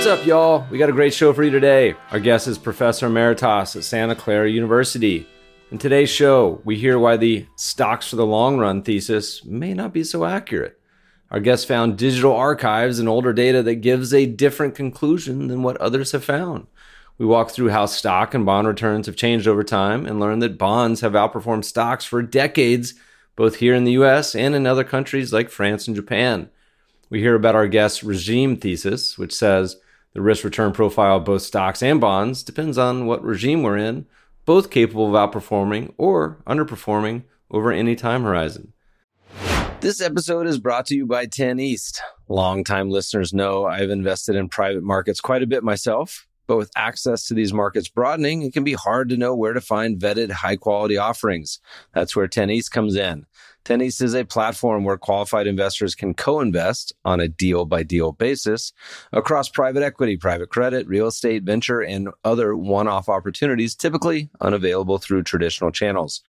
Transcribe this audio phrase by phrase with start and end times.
[0.00, 0.66] What's up, y'all?
[0.70, 1.94] We got a great show for you today.
[2.10, 5.26] Our guest is Professor Emeritus at Santa Clara University.
[5.70, 9.92] In today's show, we hear why the stocks for the long run thesis may not
[9.92, 10.80] be so accurate.
[11.30, 15.76] Our guest found digital archives and older data that gives a different conclusion than what
[15.76, 16.66] others have found.
[17.18, 20.56] We walk through how stock and bond returns have changed over time and learn that
[20.56, 22.94] bonds have outperformed stocks for decades,
[23.36, 26.48] both here in the US and in other countries like France and Japan.
[27.10, 29.76] We hear about our guest's regime thesis, which says
[30.12, 34.06] the risk return profile of both stocks and bonds depends on what regime we're in,
[34.44, 38.72] both capable of outperforming or underperforming over any time horizon.
[39.80, 42.02] This episode is brought to you by 10 East.
[42.28, 46.26] Longtime listeners know I've invested in private markets quite a bit myself.
[46.50, 49.60] But with access to these markets broadening, it can be hard to know where to
[49.60, 51.60] find vetted high quality offerings.
[51.94, 53.24] That's where 10 East comes in.
[53.64, 58.12] 10 East is a platform where qualified investors can co-invest on a deal by deal
[58.12, 58.72] basis
[59.12, 65.22] across private equity, private credit, real estate, venture, and other one-off opportunities typically unavailable through
[65.22, 66.22] traditional channels.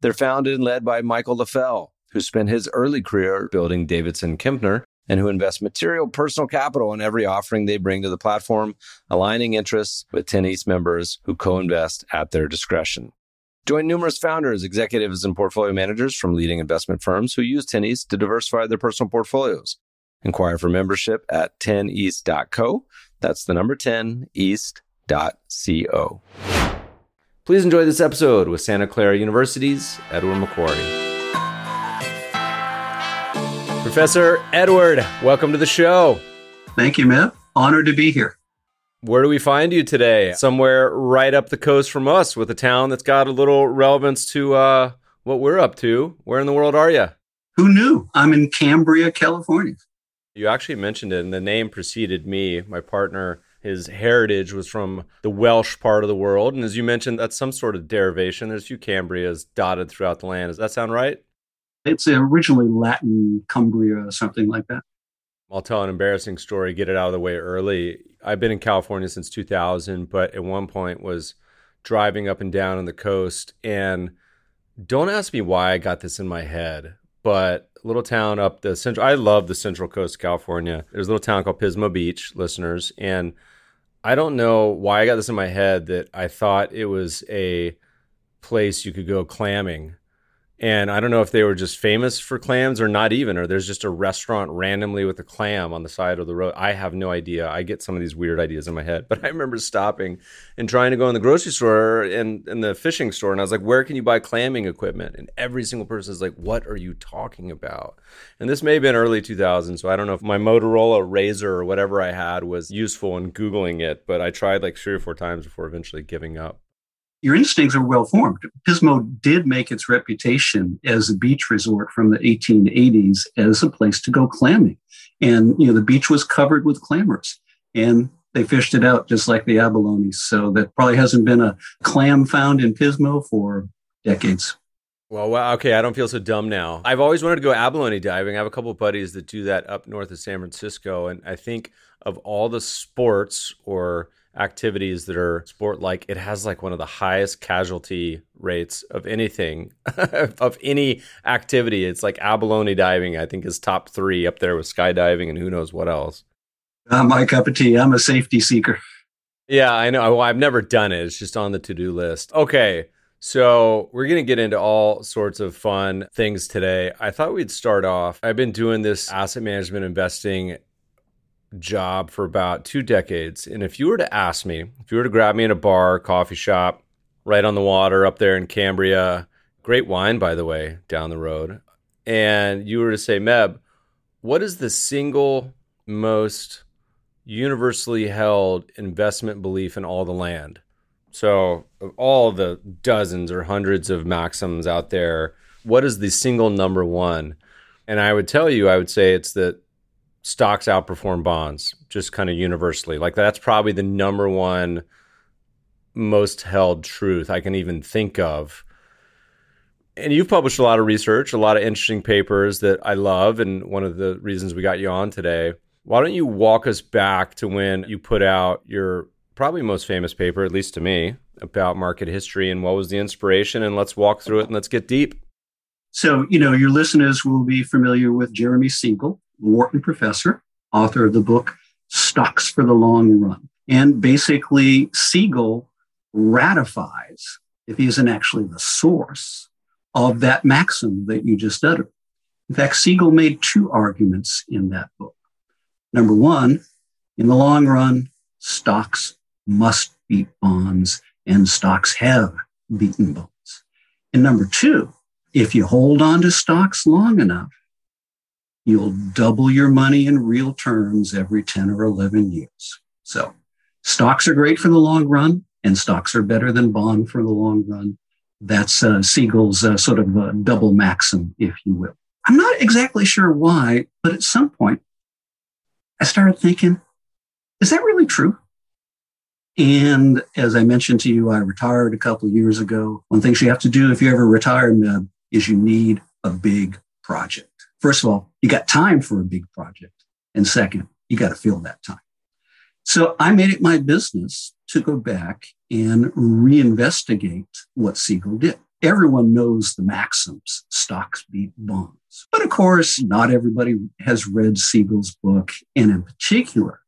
[0.00, 4.82] They're founded and led by Michael Leffell, who spent his early career building Davidson Kempner
[5.08, 8.74] and who invest material personal capital in every offering they bring to the platform,
[9.08, 13.12] aligning interests with 10 East members who co-invest at their discretion.
[13.64, 18.10] Join numerous founders, executives, and portfolio managers from leading investment firms who use 10 East
[18.10, 19.76] to diversify their personal portfolios.
[20.24, 22.84] Inquire for membership at 10east.co.
[23.20, 26.22] That's the number 10 east.co.
[27.44, 31.02] Please enjoy this episode with Santa Clara University's Edward McQuarrie.
[33.82, 36.20] Professor Edward, welcome to the show.
[36.76, 37.32] Thank you, Meb.
[37.54, 38.36] Honored to be here.
[39.04, 40.32] Where do we find you today?
[40.32, 44.26] Somewhere right up the coast from us with a town that's got a little relevance
[44.26, 44.92] to uh,
[45.24, 46.16] what we're up to.
[46.22, 47.08] Where in the world are you?
[47.56, 48.08] Who knew?
[48.14, 49.74] I'm in Cambria, California.
[50.36, 52.60] You actually mentioned it, and the name preceded me.
[52.60, 56.54] My partner, his heritage was from the Welsh part of the world.
[56.54, 58.50] And as you mentioned, that's some sort of derivation.
[58.50, 60.50] There's a few Cambrias dotted throughout the land.
[60.50, 61.18] Does that sound right?
[61.84, 64.84] It's originally Latin Cumbria or something like that.
[65.52, 67.98] I'll tell an embarrassing story, get it out of the way early.
[68.24, 71.34] I've been in California since 2000, but at one point was
[71.82, 73.52] driving up and down on the coast.
[73.62, 74.12] And
[74.84, 78.74] don't ask me why I got this in my head, but little town up the
[78.76, 80.86] central, I love the central coast of California.
[80.90, 82.90] There's a little town called Pismo Beach, listeners.
[82.96, 83.34] And
[84.02, 87.24] I don't know why I got this in my head that I thought it was
[87.28, 87.76] a
[88.40, 89.96] place you could go clamming
[90.62, 93.48] and I don't know if they were just famous for clams or not even, or
[93.48, 96.54] there's just a restaurant randomly with a clam on the side of the road.
[96.56, 97.50] I have no idea.
[97.50, 99.06] I get some of these weird ideas in my head.
[99.12, 100.18] But I remember stopping
[100.56, 103.32] and trying to go in the grocery store and in the fishing store.
[103.32, 105.16] And I was like, where can you buy clamming equipment?
[105.18, 107.98] And every single person is like, what are you talking about?
[108.38, 109.80] And this may have been early 2000s.
[109.80, 113.32] So I don't know if my Motorola Razr or whatever I had was useful in
[113.32, 114.06] Googling it.
[114.06, 116.61] But I tried like three or four times before eventually giving up
[117.22, 118.38] your instincts are well formed.
[118.68, 124.02] Pismo did make its reputation as a beach resort from the 1880s as a place
[124.02, 124.76] to go clamming.
[125.20, 127.36] And, you know, the beach was covered with clammers
[127.74, 130.16] and they fished it out just like the abalones.
[130.16, 133.68] So that probably hasn't been a clam found in Pismo for
[134.04, 134.56] decades.
[135.08, 136.80] Well, okay, I don't feel so dumb now.
[136.84, 138.34] I've always wanted to go abalone diving.
[138.34, 141.08] I have a couple buddies that do that up north of San Francisco.
[141.08, 141.70] And I think
[142.00, 146.78] of all the sports or activities that are sport like it has like one of
[146.78, 151.84] the highest casualty rates of anything of any activity.
[151.84, 155.50] It's like abalone diving i think is top three up there with skydiving and who
[155.50, 156.24] knows what else.
[156.90, 157.76] Not my cup of tea.
[157.76, 158.78] I'm a safety seeker.
[159.48, 160.16] Yeah i know.
[160.16, 161.04] Well, i've never done it.
[161.04, 162.32] It's just on the to-do list.
[162.32, 162.86] Okay
[163.24, 166.90] so, we're going to get into all sorts of fun things today.
[166.98, 168.18] I thought we'd start off.
[168.20, 170.56] I've been doing this asset management investing
[171.58, 173.46] job for about two decades.
[173.46, 175.56] And if you were to ask me, if you were to grab me in a
[175.56, 176.82] bar, coffee shop,
[177.24, 179.28] right on the water up there in Cambria,
[179.62, 181.60] great wine, by the way, down the road,
[182.06, 183.58] and you were to say, Meb,
[184.20, 185.52] what is the single
[185.86, 186.64] most
[187.24, 190.60] universally held investment belief in all the land?
[191.10, 196.50] So, of all the dozens or hundreds of maxims out there, what is the single
[196.50, 197.36] number one?
[197.86, 199.61] And I would tell you, I would say it's that
[200.22, 202.98] stocks outperform bonds, just kind of universally.
[202.98, 204.84] Like that's probably the number one
[205.94, 208.64] most held truth I can even think of.
[209.96, 213.40] And you've published a lot of research, a lot of interesting papers that I love.
[213.40, 215.52] And one of the reasons we got you on today.
[215.84, 220.14] Why don't you walk us back to when you put out your probably most famous
[220.14, 223.62] paper, at least to me, about market history and what was the inspiration?
[223.62, 225.14] And let's walk through it and let's get deep.
[225.90, 230.42] So, you know, your listeners will be familiar with Jeremy Siegel, Wharton professor,
[230.72, 231.56] author of the book
[231.88, 233.48] Stocks for the Long Run.
[233.68, 235.68] And basically, Siegel
[236.12, 239.48] ratifies, if he isn't actually the source,
[239.94, 241.88] of that maxim that you just uttered.
[242.48, 245.14] In fact, Siegel made two arguments in that book.
[245.92, 246.64] Number one,
[247.18, 248.08] in the long run,
[248.38, 249.16] stocks
[249.46, 252.34] must beat bonds, and stocks have
[252.74, 253.64] beaten bonds.
[254.12, 254.94] And number two,
[255.34, 257.50] if you hold on to stocks long enough,
[258.64, 262.80] you'll double your money in real terms every 10 or 11 years.
[263.02, 263.34] So
[263.82, 267.30] stocks are great for the long run, and stocks are better than bond for the
[267.30, 267.98] long run.
[268.40, 271.96] That's uh, Siegel's uh, sort of a double maxim, if you will.
[272.26, 274.80] I'm not exactly sure why, but at some point,
[276.00, 276.80] I started thinking,
[277.60, 278.38] is that really true?
[279.58, 283.04] And as I mentioned to you, I retired a couple of years ago.
[283.08, 284.74] One thing you have to do if you ever retire,
[285.30, 287.51] is you need a big project.
[287.82, 290.04] First of all, you got time for a big project.
[290.36, 291.98] And second, you got to fill that time.
[292.84, 298.58] So I made it my business to go back and reinvestigate what Siegel did.
[298.82, 302.26] Everyone knows the maxims, stocks beat bonds.
[302.30, 305.50] But of course, not everybody has read Siegel's book.
[305.74, 306.80] And in particular,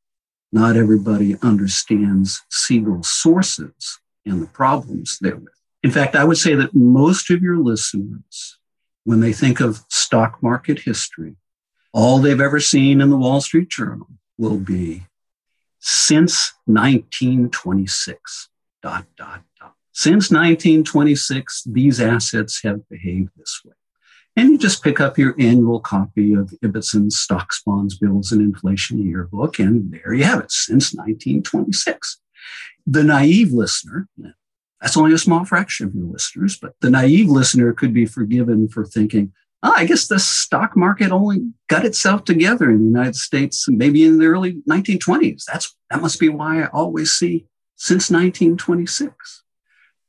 [0.53, 5.49] not everybody understands Siegel's sources and the problems therewith.
[5.83, 8.59] In fact, I would say that most of your listeners,
[9.05, 11.37] when they think of stock market history,
[11.93, 15.03] all they've ever seen in the Wall Street Journal will be
[15.79, 18.49] since 1926,
[18.83, 19.75] dot, dot, dot.
[19.93, 23.75] Since 1926, these assets have behaved this way.
[24.37, 29.07] And you just pick up your annual copy of Ibbotson's Stocks, Bonds, Bills, and Inflation
[29.07, 32.21] Yearbook, and there you have it since 1926.
[32.87, 34.09] The naive listener,
[34.85, 38.69] that's only a small fraction of your listeners, but the naive listener could be forgiven
[38.69, 39.33] for thinking,
[39.63, 44.05] oh, I guess the stock market only got itself together in the United States maybe
[44.05, 45.45] in the early 1920s.
[45.47, 47.47] That's, that must be why I always see
[47.77, 49.43] since 1926.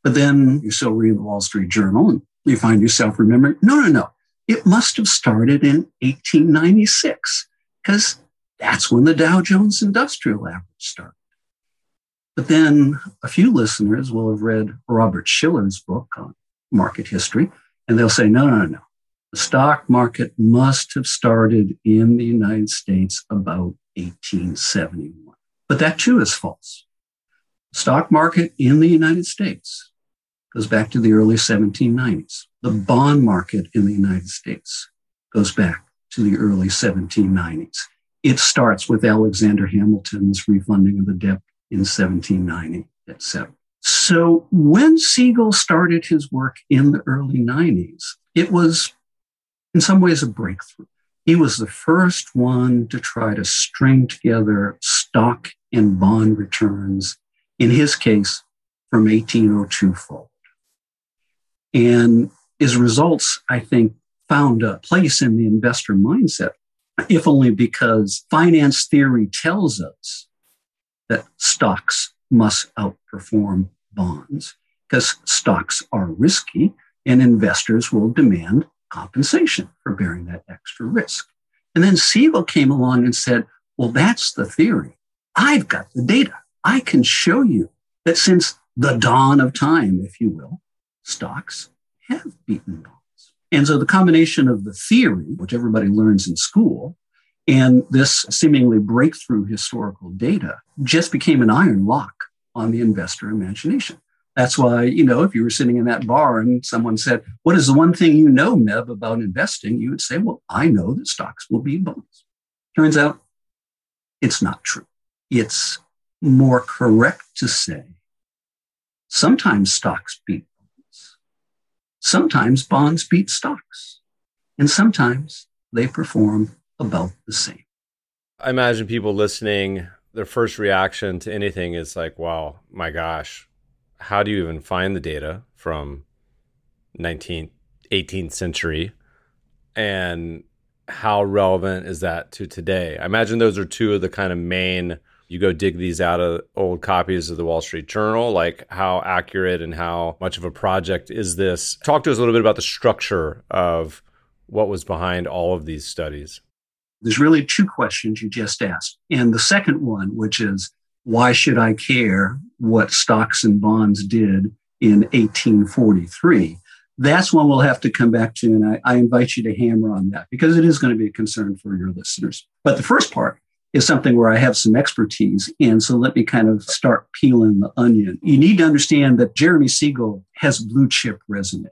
[0.03, 3.79] But then you still read the Wall Street Journal and you find yourself remembering, no,
[3.79, 4.09] no, no.
[4.45, 7.47] It must have started in 1896
[7.81, 8.19] because
[8.59, 11.15] that's when the Dow Jones Industrial Average started.
[12.35, 16.35] But then a few listeners will have read Robert Shiller's book on
[16.71, 17.51] market history,
[17.87, 18.79] and they'll say, no, no, no.
[19.31, 25.35] The stock market must have started in the United States about 1871.
[25.67, 26.85] But that too is false.
[27.73, 29.91] The stock market in the United States
[30.53, 32.43] goes back to the early 1790s.
[32.61, 34.89] The bond market in the United States
[35.33, 37.77] goes back to the early 1790s.
[38.23, 41.41] It starts with Alexander Hamilton's refunding of the debt
[41.75, 43.53] in 1790, etc.
[43.81, 48.93] So when Siegel started his work in the early 90s, it was
[49.73, 50.87] in some ways a breakthrough.
[51.25, 57.17] He was the first one to try to string together stock and bond returns,
[57.59, 58.43] in his case,
[58.89, 60.29] from 1802 forward.
[61.73, 63.93] And his results, I think,
[64.29, 66.51] found a place in the investor mindset,
[67.09, 70.27] if only because finance theory tells us
[71.09, 74.55] that stocks must outperform bonds
[74.89, 76.73] because stocks are risky
[77.05, 81.27] and investors will demand compensation for bearing that extra risk.
[81.73, 83.45] And then Siegel came along and said,
[83.77, 84.97] well, that's the theory.
[85.35, 86.33] I've got the data.
[86.63, 87.69] I can show you
[88.05, 90.61] that since the dawn of time, if you will,
[91.03, 91.69] stocks
[92.07, 93.33] have beaten bonds.
[93.51, 96.97] And so the combination of the theory, which everybody learns in school,
[97.47, 102.13] and this seemingly breakthrough historical data just became an iron lock
[102.55, 104.01] on the investor imagination.
[104.35, 107.55] That's why, you know, if you were sitting in that bar and someone said, What
[107.55, 109.79] is the one thing you know, Meb, about investing?
[109.79, 112.25] You would say, Well, I know that stocks will beat bonds.
[112.75, 113.21] Turns out
[114.21, 114.87] it's not true.
[115.29, 115.79] It's
[116.21, 117.83] more correct to say
[119.07, 121.17] sometimes stocks beat bonds,
[121.99, 124.01] sometimes bonds beat stocks,
[124.57, 127.63] and sometimes they perform about the same.
[128.39, 133.47] I imagine people listening, their first reaction to anything is like, wow, my gosh,
[133.97, 136.03] how do you even find the data from
[136.99, 137.51] 19th,
[137.91, 138.91] 18th century?
[139.75, 140.43] And
[140.87, 142.97] how relevant is that to today?
[142.97, 146.19] I imagine those are two of the kind of main you go dig these out
[146.19, 148.31] of old copies of the Wall Street Journal.
[148.31, 151.77] Like, how accurate and how much of a project is this?
[151.83, 154.03] Talk to us a little bit about the structure of
[154.45, 156.41] what was behind all of these studies.
[157.05, 158.97] There's really two questions you just asked.
[159.11, 160.71] And the second one, which is,
[161.03, 166.57] why should I care what stocks and bonds did in 1843?
[166.97, 168.47] That's one we'll have to come back to.
[168.47, 171.05] And I, I invite you to hammer on that because it is going to be
[171.05, 172.47] a concern for your listeners.
[172.63, 173.37] But the first part
[173.71, 175.53] is something where I have some expertise.
[175.59, 178.17] And so let me kind of start peeling the onion.
[178.23, 181.69] You need to understand that Jeremy Siegel has blue chip resume.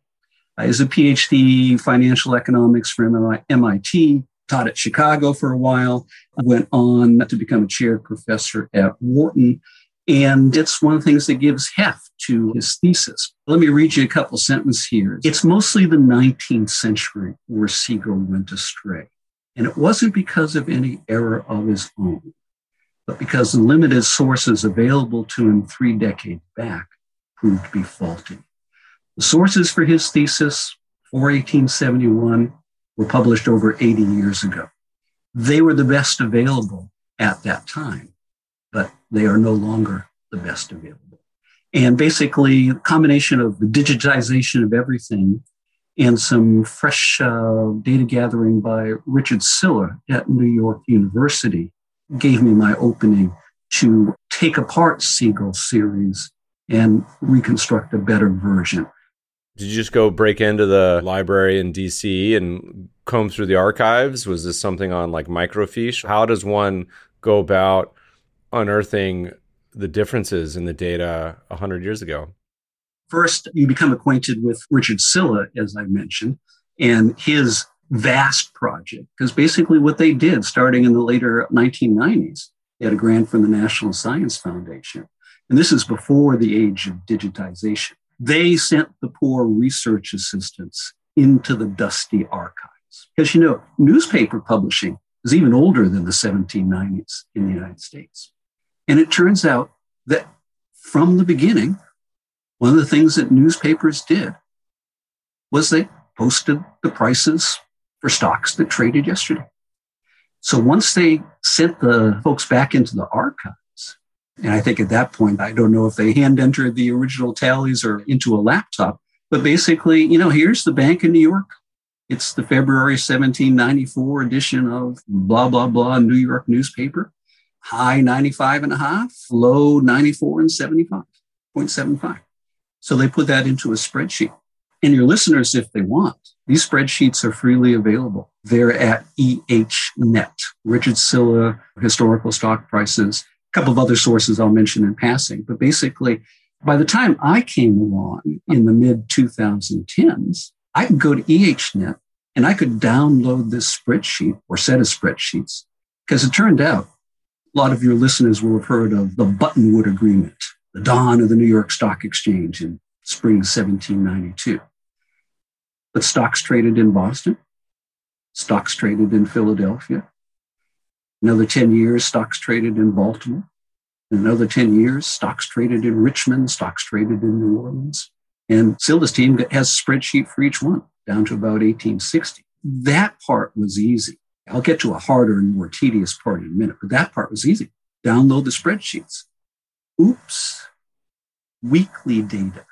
[0.60, 6.08] Uh, he's a PhD financial economics from MIT, taught at Chicago for a while,
[6.38, 9.62] went on to become a chair professor at Wharton.
[10.08, 13.34] And it's one of the things that gives heft to his thesis.
[13.48, 15.20] Let me read you a couple sentences here.
[15.24, 19.08] It's mostly the 19th century where Siegel went astray.
[19.56, 22.34] And it wasn't because of any error of his own,
[23.06, 26.88] but because the limited sources available to him three decades back
[27.38, 28.40] proved to be faulty.
[29.16, 30.76] The sources for his thesis
[31.12, 32.52] for 1871
[32.98, 34.70] were published over 80 years ago.
[35.34, 38.14] They were the best available at that time,
[38.72, 41.20] but they are no longer the best available.
[41.74, 45.44] And basically, a combination of the digitization of everything
[45.98, 51.72] and some fresh uh, data gathering by Richard Sylla at New York University
[52.18, 53.36] gave me my opening
[53.72, 56.32] to take apart Siegel's series
[56.70, 58.88] and reconstruct a better version.
[59.56, 64.26] Did you just go break into the library in DC and comb through the archives?
[64.26, 66.08] Was this something on like microfiche?
[66.08, 66.88] How does one
[67.22, 67.94] go about
[68.52, 69.32] unearthing
[69.74, 72.34] the differences in the data 100 years ago?
[73.10, 76.40] First, you become acquainted with Richard Sylla, as I mentioned,
[76.80, 79.06] and his vast project.
[79.16, 83.44] Because basically, what they did starting in the later 1990s, they had a grant from
[83.44, 85.08] the National Science Foundation.
[85.48, 87.94] And this is before the age of digitization.
[88.20, 93.10] They sent the poor research assistants into the dusty archives.
[93.16, 98.32] Because, you know, newspaper publishing is even older than the 1790s in the United States.
[98.88, 99.72] And it turns out
[100.06, 100.28] that
[100.74, 101.80] from the beginning,
[102.58, 104.36] one of the things that newspapers did
[105.52, 107.60] was they posted the prices
[108.00, 109.46] for stocks that traded yesterday.
[110.42, 113.56] So once they sent the folks back into the archives,
[114.38, 117.34] and I think at that point, I don't know if they hand entered the original
[117.34, 119.00] tallies or into a laptop,
[119.30, 121.52] but basically, you know, here's the Bank of New York.
[122.10, 127.12] It's the February 1794 edition of blah, blah, blah New York newspaper.
[127.60, 132.20] High 95 and a half, low 94 and 75.75.
[132.82, 134.34] So they put that into a spreadsheet.
[134.82, 138.34] And your listeners, if they want, these spreadsheets are freely available.
[138.44, 140.34] They're at EHNet,
[140.66, 143.24] Richard Sylla, historical stock prices,
[143.54, 145.44] couple of other sources I'll mention in passing.
[145.44, 146.22] But basically,
[146.64, 151.98] by the time I came along in the mid 2010s, I could go to EHNet
[152.36, 155.64] and I could download this spreadsheet or set of spreadsheets
[156.08, 156.88] because it turned out
[157.56, 160.36] a lot of your listeners will have heard of the Buttonwood Agreement
[160.74, 164.60] the dawn of the New York Stock Exchange in spring 1792.
[165.94, 167.38] But stocks traded in Boston,
[168.34, 170.10] stocks traded in Philadelphia.
[171.24, 173.50] Another 10 years, stocks traded in Baltimore.
[174.12, 178.12] Another 10 years, stocks traded in Richmond, stocks traded in New Orleans.
[178.50, 182.44] And Sylla's team has a spreadsheet for each one down to about 1860.
[182.64, 184.20] That part was easy.
[184.50, 187.32] I'll get to a harder and more tedious part in a minute, but that part
[187.32, 187.72] was easy.
[188.06, 189.24] Download the spreadsheets.
[190.02, 190.68] Oops,
[191.62, 192.66] weekly data,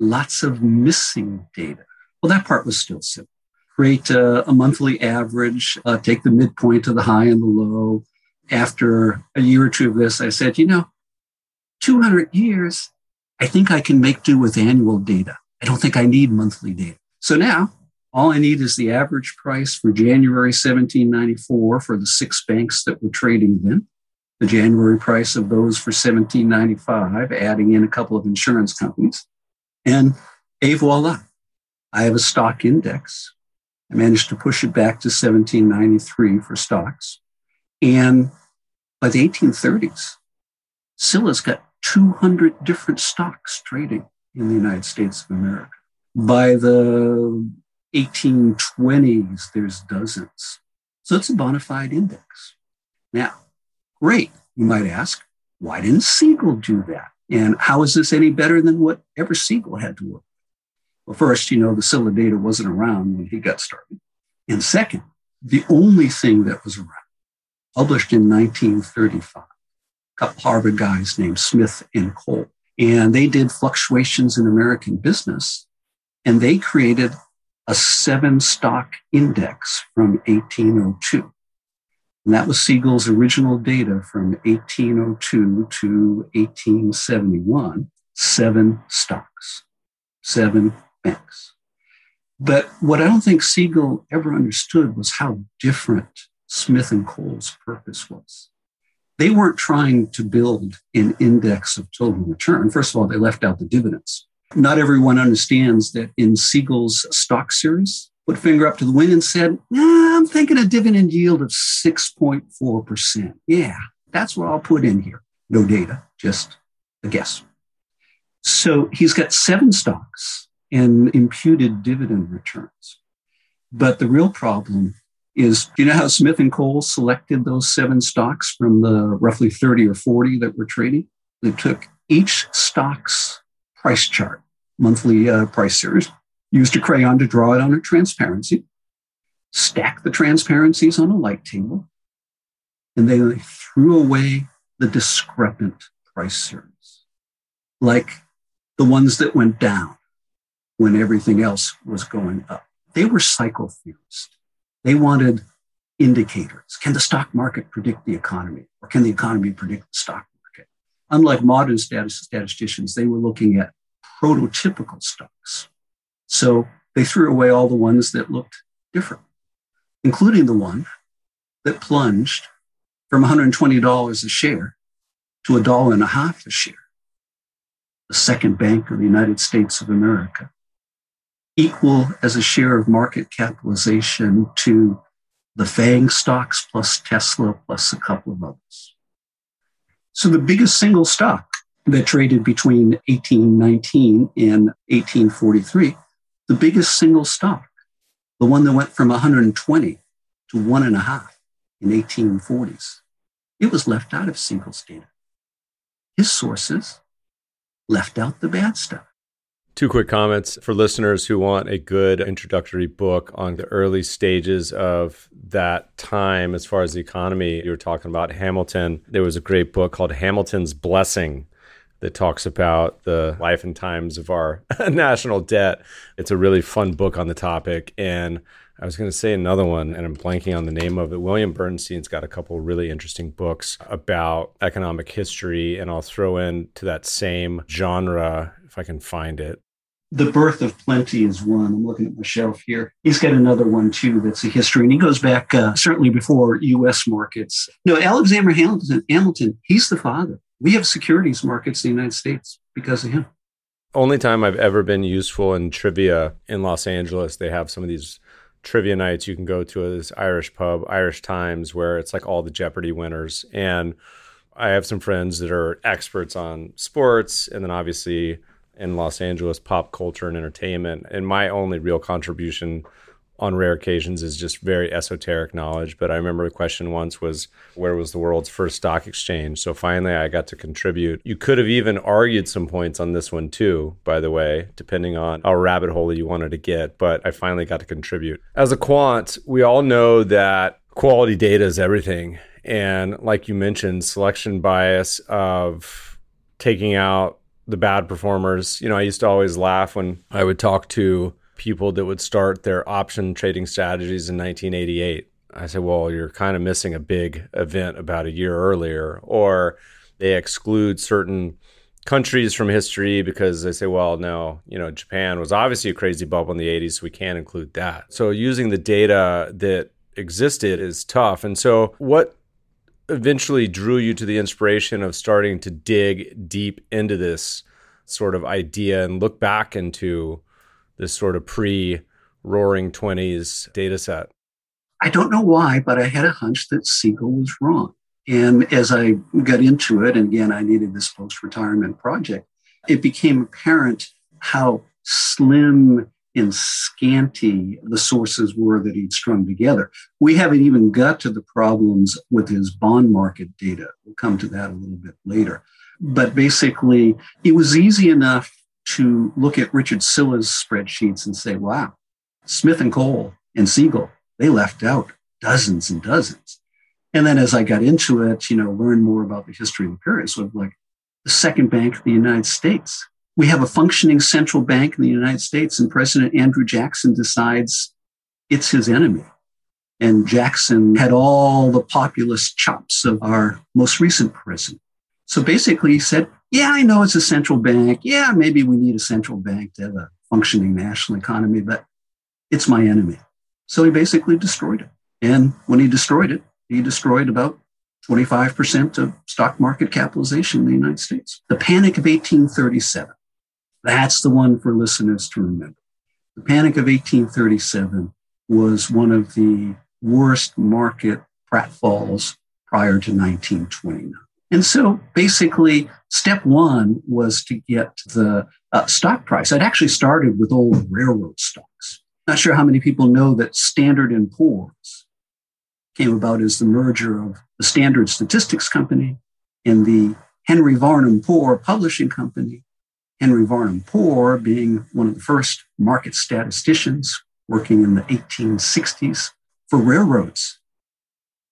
[0.00, 1.84] lots of missing data.
[2.20, 3.29] Well, that part was still simple.
[3.80, 8.04] Create uh, a monthly average, uh, take the midpoint of the high and the low.
[8.50, 10.90] After a year or two of this, I said, you know,
[11.80, 12.90] 200 years,
[13.40, 15.38] I think I can make do with annual data.
[15.62, 16.98] I don't think I need monthly data.
[17.20, 17.72] So now
[18.12, 23.02] all I need is the average price for January 1794 for the six banks that
[23.02, 23.86] were trading then
[24.40, 29.26] the January price of those for 1795, adding in a couple of insurance companies.
[29.86, 30.12] And
[30.60, 31.20] et voila,
[31.94, 33.34] I have a stock index.
[33.90, 37.20] I managed to push it back to 1793 for stocks.
[37.82, 38.30] And
[39.00, 40.16] by the 1830s,
[40.96, 45.70] Sylla's got 200 different stocks trading in the United States of America.
[46.14, 47.50] By the
[47.94, 50.60] 1820s, there's dozens.
[51.02, 52.54] So it's a bona fide index.
[53.12, 53.34] Now,
[54.00, 55.22] Great, you might ask.
[55.58, 57.08] Why didn't Siegel do that?
[57.28, 60.22] And how is this any better than whatever Siegel had to work?
[61.06, 64.00] Well, first, you know, the Sylla data wasn't around when he got started.
[64.48, 65.02] And second,
[65.42, 66.88] the only thing that was around,
[67.74, 69.46] published in 1935, a
[70.16, 72.46] couple Harvard guys named Smith and Cole.
[72.78, 75.66] And they did fluctuations in American business,
[76.24, 77.12] and they created
[77.66, 81.32] a seven stock index from 1802.
[82.24, 89.64] And that was Siegel's original data from 1802 to 1871, seven stocks,
[90.22, 91.54] seven banks.
[92.38, 96.08] But what I don't think Siegel ever understood was how different
[96.46, 98.48] Smith and Cole's purpose was.
[99.18, 102.70] They weren't trying to build an index of total return.
[102.70, 104.26] First of all, they left out the dividends.
[104.54, 109.22] Not everyone understands that in Siegel's stock series, put finger up to the wind and
[109.22, 113.34] said, nah, I'm thinking a dividend yield of 6.4%.
[113.46, 113.76] Yeah,
[114.10, 115.22] that's what I'll put in here.
[115.50, 116.56] No data, just
[117.04, 117.42] a guess.
[118.42, 122.98] So he's got seven stocks and imputed dividend returns.
[123.72, 124.94] But the real problem
[125.36, 129.50] is do you know how Smith and Cole selected those seven stocks from the roughly
[129.50, 131.06] 30 or 40 that were trading?
[131.42, 133.40] They took each stock's
[133.74, 134.42] price chart,
[134.78, 136.10] monthly uh, price series,
[136.50, 138.64] used a crayon to draw it on a transparency,
[139.52, 141.88] stacked the transparencies on a light table,
[142.96, 144.46] and then they threw away
[144.78, 147.04] the discrepant price series,
[147.80, 148.10] like
[148.76, 149.96] the ones that went down
[150.80, 152.64] when everything else was going up.
[152.94, 153.70] They were cycle.
[154.82, 155.42] They wanted
[155.98, 156.78] indicators.
[156.80, 158.64] Can the stock market predict the economy?
[158.80, 160.68] Or can the economy predict the stock market?
[161.10, 163.74] Unlike modern statisticians, they were looking at
[164.22, 165.68] prototypical stocks.
[166.26, 168.62] So they threw away all the ones that looked
[168.94, 169.24] different,
[170.02, 170.86] including the one
[171.66, 172.46] that plunged
[173.10, 174.76] from $120 a share
[175.46, 176.86] to a dollar and a half a share.
[178.08, 180.50] The second bank of the United States of America
[181.60, 185.00] equal as a share of market capitalization to
[185.56, 188.96] the FANG stocks plus Tesla plus a couple of others.
[190.12, 191.46] So the biggest single stock
[191.84, 195.96] that traded between 1819 and 1843,
[196.48, 197.68] the biggest single stock,
[198.38, 199.98] the one that went from 120
[200.50, 201.38] to one and a half
[201.80, 203.00] in 1840s,
[203.58, 205.08] it was left out of Siegel's data.
[206.16, 207.00] His sources
[207.86, 209.09] left out the bad stuff.
[209.80, 214.74] Two quick comments for listeners who want a good introductory book on the early stages
[214.74, 217.64] of that time as far as the economy.
[217.64, 219.00] You were talking about Hamilton.
[219.08, 221.46] There was a great book called Hamilton's Blessing
[222.00, 225.80] that talks about the life and times of our national debt.
[226.18, 227.94] It's a really fun book on the topic.
[227.96, 228.42] And
[228.80, 231.22] I was going to say another one, and I'm blanking on the name of it.
[231.22, 236.68] William Bernstein's got a couple really interesting books about economic history, and I'll throw in
[236.74, 239.62] to that same genre if I can find it.
[240.12, 241.66] The Birth of Plenty is one.
[241.66, 242.92] I'm looking at my shelf here.
[243.04, 246.56] He's got another one too that's a history, and he goes back uh, certainly before
[246.56, 247.06] U.S.
[247.06, 247.68] markets.
[247.84, 250.40] No, Alexander Hamilton, Hamilton, he's the father.
[250.60, 253.26] We have securities markets in the United States because of him.
[253.94, 257.88] Only time I've ever been useful in trivia in Los Angeles, they have some of
[257.88, 258.18] these
[258.62, 262.42] trivia nights you can go to this Irish pub, Irish Times, where it's like all
[262.42, 263.44] the Jeopardy winners.
[263.52, 263.94] And
[264.56, 268.38] I have some friends that are experts on sports, and then obviously
[268.80, 271.06] in Los Angeles, pop culture and entertainment.
[271.10, 272.84] And my only real contribution
[273.38, 275.96] on rare occasions is just very esoteric knowledge.
[275.96, 279.60] But I remember a question once was, where was the world's first stock exchange?
[279.60, 281.22] So finally, I got to contribute.
[281.24, 285.16] You could have even argued some points on this one too, by the way, depending
[285.16, 286.98] on how rabbit hole you wanted to get.
[286.98, 288.42] But I finally got to contribute.
[288.54, 292.38] As a quant, we all know that quality data is everything.
[292.62, 296.18] And like you mentioned, selection bias of
[296.58, 297.39] taking out
[297.70, 298.80] the bad performers.
[298.80, 302.20] You know, I used to always laugh when I would talk to people that would
[302.20, 305.28] start their option trading strategies in 1988.
[305.52, 309.20] I said, well, you're kind of missing a big event about a year earlier.
[309.22, 309.76] Or
[310.18, 311.56] they exclude certain
[312.06, 316.24] countries from history because they say, well, no, you know, Japan was obviously a crazy
[316.24, 318.12] bubble in the 80s, so we can't include that.
[318.12, 321.44] So using the data that existed is tough.
[321.44, 322.36] And so, what
[323.10, 327.62] eventually drew you to the inspiration of starting to dig deep into this
[328.04, 330.40] sort of idea and look back into
[330.96, 332.00] this sort of pre
[332.42, 334.30] roaring 20s data set?
[335.02, 337.94] I don't know why, but I had a hunch that Siegel was wrong.
[338.28, 342.46] And as I got into it, and again, I needed this post retirement project,
[342.88, 344.08] it became apparent
[344.40, 349.90] how slim and scanty the sources were that he'd strung together.
[350.20, 353.88] We haven't even got to the problems with his bond market data.
[354.04, 355.64] We'll come to that a little bit later.
[356.00, 358.54] But basically, it was easy enough
[358.86, 361.94] to look at Richard Sylla's spreadsheets and say, wow,
[362.46, 366.60] Smith and Cole and Siegel, they left out dozens and dozens.
[367.12, 369.92] And then as I got into it, you know, learned more about the history of
[369.92, 370.72] the period, sort of like
[371.24, 373.06] the second bank of the United States.
[373.40, 377.94] We have a functioning central bank in the United States, and President Andrew Jackson decides
[378.50, 379.24] it's his enemy.
[379.98, 384.82] And Jackson had all the populist chops of our most recent president.
[385.24, 388.00] So basically, he said, Yeah, I know it's a central bank.
[388.02, 391.86] Yeah, maybe we need a central bank to have a functioning national economy, but
[392.50, 393.20] it's my enemy.
[393.68, 394.90] So he basically destroyed it.
[395.22, 397.58] And when he destroyed it, he destroyed about
[398.06, 401.40] 25% of stock market capitalization in the United States.
[401.48, 403.14] The Panic of 1837.
[403.82, 405.76] That's the one for listeners to remember.
[406.36, 408.12] The Panic of 1837
[408.48, 414.14] was one of the worst market pratfalls prior to 1929.
[414.50, 419.52] And so basically, step one was to get the uh, stock price.
[419.52, 422.02] I'd actually started with old railroad stocks.
[422.26, 425.06] Not sure how many people know that Standard and Poor's
[425.96, 429.18] came about as the merger of the Standard Statistics Company
[429.64, 432.64] and the Henry Varnum Poor Publishing Company.
[433.20, 439.30] Henry Varnum Poor being one of the first market statisticians working in the 1860s
[439.68, 440.58] for railroads.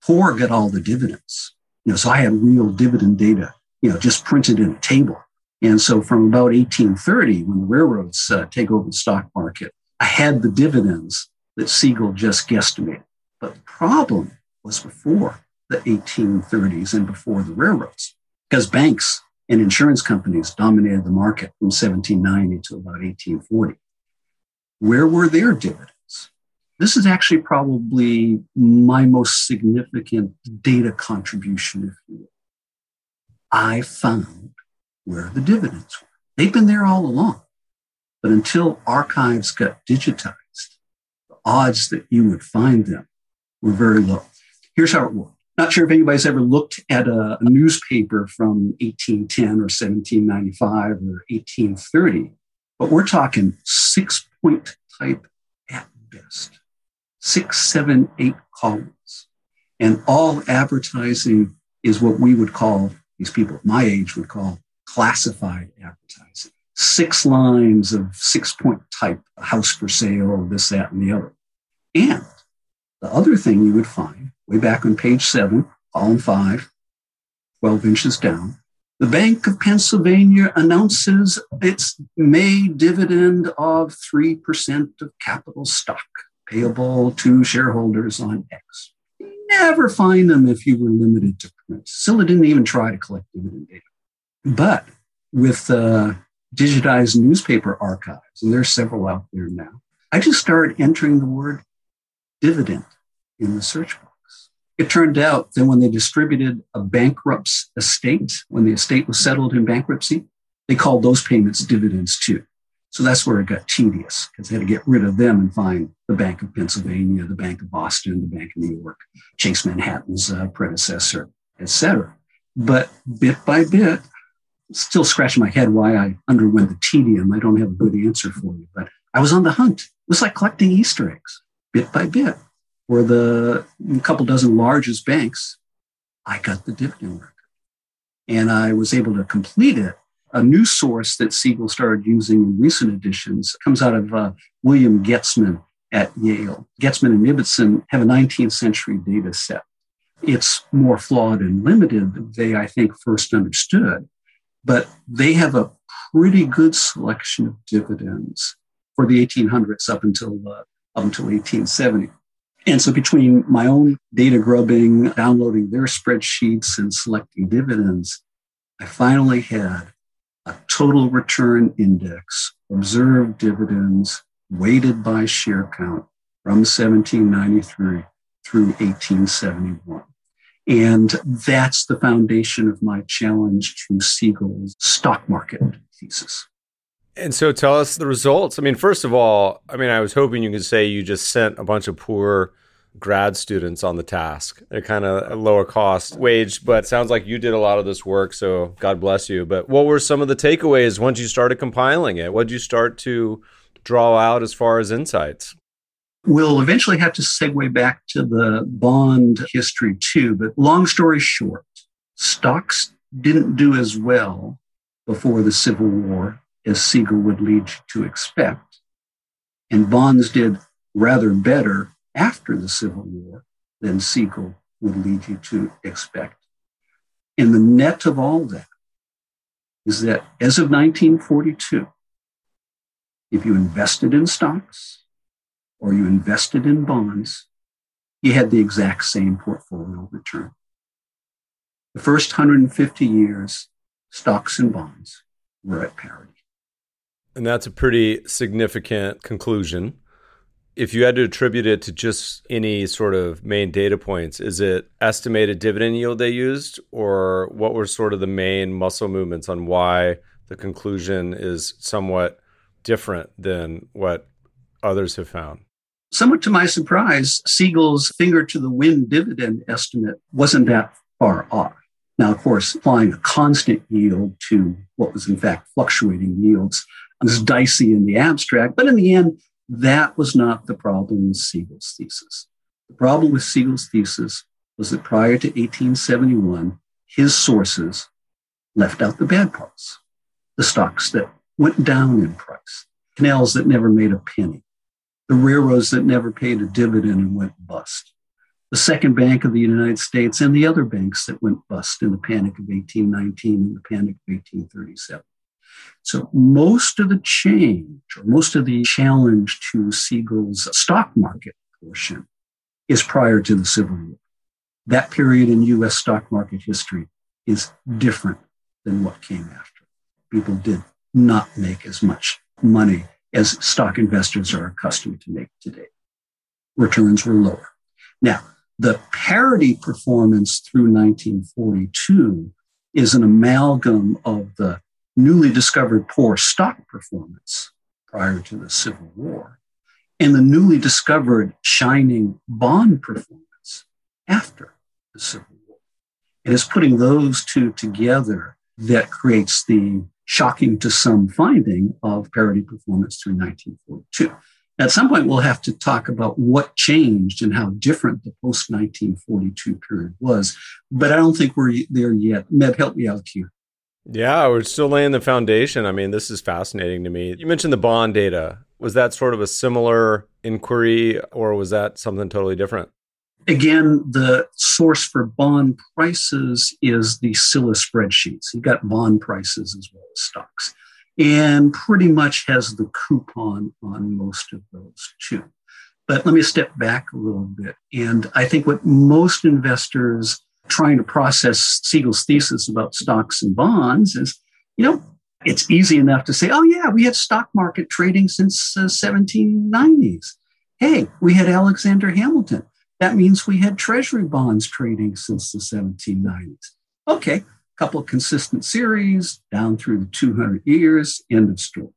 [0.02, 1.54] Poor got all the dividends.
[1.84, 5.22] You know, so I had real dividend data, you know, just printed in a table.
[5.60, 10.04] And so from about 1830, when the railroads uh, take over the stock market, I
[10.04, 13.04] had the dividends that Siegel just guesstimated.
[13.40, 18.14] But the problem was before the 1830s and before the railroads,
[18.48, 23.78] because banks and insurance companies dominated the market from 1790 to about 1840.
[24.80, 26.30] Where were their dividends?
[26.78, 32.30] This is actually probably my most significant data contribution, if you will.
[33.50, 34.50] I found
[35.04, 36.08] where the dividends were.
[36.36, 37.42] They've been there all along.
[38.22, 40.34] But until archives got digitized,
[41.28, 43.08] the odds that you would find them
[43.62, 44.22] were very low.
[44.74, 45.37] Here's how it worked.
[45.58, 51.24] Not sure if anybody's ever looked at a, a newspaper from 1810 or 1795 or
[51.28, 52.30] 1830,
[52.78, 55.26] but we're talking six point type
[55.68, 56.60] at best,
[57.18, 59.26] six, seven, eight columns.
[59.80, 64.60] And all advertising is what we would call, these people at my age would call
[64.86, 66.52] classified advertising.
[66.76, 71.34] Six lines of six point type, house for sale, this, that, and the other.
[71.96, 72.24] And
[73.02, 76.70] the other thing you would find way back on page seven, column five,
[77.60, 78.58] 12 inches down,
[78.98, 86.00] the Bank of Pennsylvania announces its May dividend of 3% of capital stock
[86.48, 88.94] payable to shareholders on X.
[89.50, 91.86] Never find them if you were limited to print.
[91.86, 93.82] Sylla didn't even try to collect dividend data.
[94.44, 94.86] But
[95.32, 95.68] with
[96.54, 101.62] digitized newspaper archives, and there's several out there now, I just started entering the word
[102.40, 102.86] dividend
[103.38, 104.07] in the search box.
[104.78, 109.52] It turned out that when they distributed a bankrupt's estate, when the estate was settled
[109.52, 110.24] in bankruptcy,
[110.68, 112.44] they called those payments dividends too.
[112.90, 115.54] So that's where it got tedious because they had to get rid of them and
[115.54, 118.98] find the Bank of Pennsylvania, the Bank of Boston, the Bank of New York,
[119.36, 121.28] Chase Manhattan's uh, predecessor,
[121.60, 122.16] etc.
[122.56, 122.88] But
[123.20, 124.00] bit by bit,
[124.72, 127.32] still scratching my head why I underwent the tedium.
[127.32, 129.82] I don't have a good answer for you, but I was on the hunt.
[129.82, 132.36] It was like collecting Easter eggs, bit by bit.
[132.88, 133.66] For the
[134.02, 135.58] couple dozen largest banks,
[136.24, 137.32] I got the dividend record.
[138.26, 139.94] And I was able to complete it.
[140.32, 145.04] A new source that Siegel started using in recent editions comes out of uh, William
[145.04, 146.66] Goetzmann at Yale.
[146.80, 149.62] Goetzmann and Ibbotson have a 19th century data set.
[150.22, 154.08] It's more flawed and limited than they, I think, first understood,
[154.64, 155.70] but they have a
[156.12, 158.56] pretty good selection of dividends
[158.96, 160.62] for the 1800s up until uh,
[160.96, 162.10] up until 1870.
[162.66, 168.22] And so between my own data grubbing, downloading their spreadsheets and selecting dividends,
[168.80, 169.92] I finally had
[170.46, 176.04] a total return index, observed dividends, weighted by share count
[176.42, 178.04] from 1793
[178.44, 180.04] through 1871.
[180.66, 185.62] And that's the foundation of my challenge to Siegel's stock market
[185.98, 186.46] thesis.
[187.18, 188.58] And so tell us the results.
[188.58, 191.30] I mean, first of all, I mean, I was hoping you could say you just
[191.30, 192.52] sent a bunch of poor
[192.98, 194.62] grad students on the task.
[194.70, 197.84] They're kind of a lower cost wage, but sounds like you did a lot of
[197.84, 198.32] this work.
[198.32, 199.44] So God bless you.
[199.44, 202.32] But what were some of the takeaways once you started compiling it?
[202.32, 203.42] What did you start to
[203.84, 205.54] draw out as far as insights?
[206.26, 210.34] We'll eventually have to segue back to the bond history too.
[210.34, 211.64] But long story short,
[212.16, 214.58] stocks didn't do as well
[215.06, 218.80] before the Civil War as Siegel would lead you to expect.
[219.70, 220.58] And bonds did
[220.94, 223.44] rather better after the Civil War
[223.80, 226.44] than Siegel would lead you to expect.
[227.38, 228.66] And the net of all that
[229.86, 231.88] is that as of 1942,
[233.30, 235.04] if you invested in stocks
[235.78, 237.46] or you invested in bonds,
[238.20, 240.50] you had the exact same portfolio return.
[241.94, 243.68] The first 150 years,
[244.10, 245.22] stocks and bonds
[245.64, 246.37] were at parity.
[247.38, 249.94] And that's a pretty significant conclusion.
[250.74, 254.58] If you had to attribute it to just any sort of main data points, is
[254.58, 259.48] it estimated dividend yield they used, or what were sort of the main muscle movements
[259.48, 260.16] on why
[260.48, 262.40] the conclusion is somewhat
[262.82, 264.26] different than what
[264.82, 265.60] others have found?
[266.10, 271.74] Somewhat to my surprise, Siegel's finger to the wind dividend estimate wasn't that far off.
[272.18, 276.84] Now, of course, applying a constant yield to what was in fact fluctuating yields
[277.24, 281.36] is dicey in the abstract, but in the end, that was not the problem with
[281.36, 282.46] Siegel's thesis.
[282.88, 284.44] The problem with Siegel's thesis
[284.76, 288.08] was that prior to 1871, his sources
[288.74, 289.98] left out the bad parts,
[290.56, 291.28] the stocks that
[291.58, 294.62] went down in price, canals that never made a penny,
[295.28, 298.12] the railroads that never paid a dividend and went bust,
[298.70, 302.12] the Second Bank of the United States and the other banks that went bust in
[302.12, 305.22] the Panic of 1819 and the Panic of 1837.
[306.02, 312.26] So most of the change or most of the challenge to Siegel's stock market portion
[312.88, 314.18] is prior to the Civil War.
[314.86, 317.08] That period in US stock market history
[317.46, 318.38] is different
[318.84, 319.84] than what came after.
[320.30, 325.88] People did not make as much money as stock investors are accustomed to make today.
[326.76, 327.68] Returns were lower.
[328.22, 328.40] Now,
[328.78, 332.52] the parity performance through 1942
[332.94, 334.80] is an amalgam of the
[335.18, 337.72] newly discovered poor stock performance
[338.06, 339.58] prior to the Civil War
[340.20, 343.84] and the newly discovered shining bond performance
[344.26, 344.74] after
[345.12, 345.78] the Civil War.
[346.44, 352.30] And It is putting those two together that creates the shocking to some finding of
[352.32, 354.34] parity performance through 1942.
[354.80, 358.70] At some point, we'll have to talk about what changed and how different the post
[358.70, 360.56] 1942 period was.
[360.92, 362.46] But I don't think we're there yet.
[362.52, 363.50] Meb, help me out here.
[364.10, 365.84] Yeah, we're still laying the foundation.
[365.84, 367.34] I mean, this is fascinating to me.
[367.38, 368.58] You mentioned the bond data.
[368.78, 372.88] Was that sort of a similar inquiry or was that something totally different?
[373.46, 378.54] Again, the source for bond prices is the Sylla spreadsheets.
[378.54, 380.74] You've got bond prices as well as stocks,
[381.18, 385.44] and pretty much has the coupon on most of those too.
[386.06, 387.74] But let me step back a little bit.
[387.92, 394.14] And I think what most investors trying to process Siegel's thesis about stocks and bonds
[394.14, 394.38] is,
[394.76, 395.02] you know,
[395.44, 400.34] it's easy enough to say, oh, yeah, we had stock market trading since uh, 1790s.
[400.78, 402.66] Hey, we had Alexander Hamilton.
[403.00, 406.72] That means we had treasury bonds trading since the 1790s.
[407.06, 407.44] Okay, a
[407.78, 411.88] couple consistent series down through the 200 years, end of story.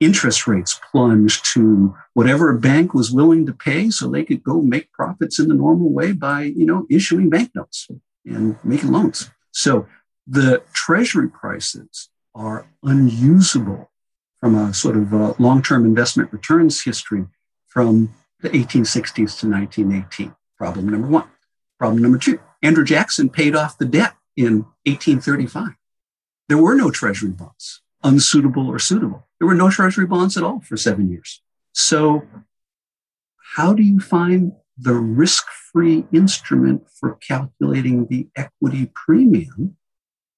[0.00, 4.60] interest rates plunged to whatever a bank was willing to pay so they could go
[4.60, 7.88] make profits in the normal way by, you know, issuing banknotes
[8.24, 9.30] and making loans.
[9.52, 9.86] So
[10.26, 13.90] the treasury prices are unusable
[14.40, 17.26] from a sort of a long-term investment returns history
[17.66, 20.34] from the 1860s to 1918.
[20.56, 21.28] Problem number one.
[21.78, 25.74] Problem number two, Andrew Jackson paid off the debt in 1835.
[26.48, 29.27] There were no treasury bonds unsuitable or suitable.
[29.38, 31.42] There were no treasury bonds at all for seven years.
[31.72, 32.22] So,
[33.54, 39.76] how do you find the risk free instrument for calculating the equity premium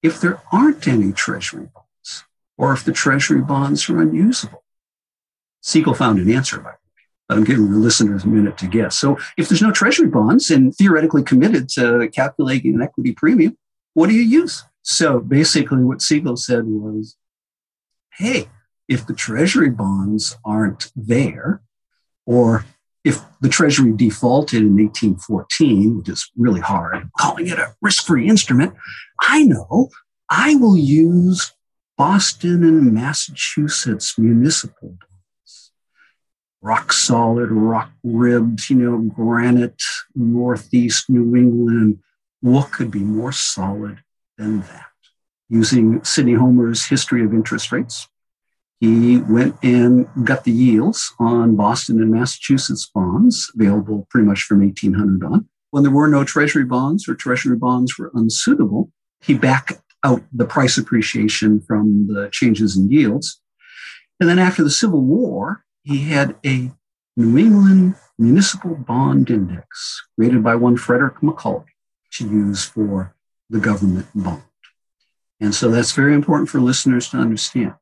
[0.01, 2.23] if there aren't any treasury bonds
[2.57, 4.63] or if the treasury bonds are unusable?
[5.61, 7.03] Siegel found an answer, by the way.
[7.27, 8.97] But I'm giving the listeners a minute to guess.
[8.97, 13.57] So if there's no treasury bonds and theoretically committed to calculating an equity premium,
[13.93, 14.63] what do you use?
[14.81, 17.15] So basically, what Siegel said was,
[18.13, 18.49] hey,
[18.91, 21.61] if the treasury bonds aren't there,
[22.25, 22.65] or
[23.05, 28.27] if the Treasury defaulted in 1814, which is really hard, calling it a risk free
[28.27, 28.73] instrument,
[29.21, 29.89] I know
[30.29, 31.53] I will use
[31.97, 35.71] Boston and Massachusetts municipal bonds.
[36.61, 39.81] Rock solid, rock ribbed, you know, granite,
[40.13, 41.99] Northeast New England.
[42.41, 43.99] What could be more solid
[44.37, 44.87] than that?
[45.47, 48.07] Using Sidney Homer's history of interest rates,
[48.81, 54.61] he went and got the yields on Boston and Massachusetts bonds, available pretty much from
[54.61, 55.47] 1800 on.
[55.69, 58.91] When there were no treasury bonds or treasury bonds were unsuitable,
[59.21, 63.39] he backed out the price appreciation from the changes in yields.
[64.19, 66.71] And then after the Civil War, he had a
[67.15, 71.65] New England Municipal Bond Index created by one Frederick Macaulay
[72.13, 73.15] to use for
[73.47, 74.41] the government bond.
[75.39, 77.75] And so that's very important for listeners to understand.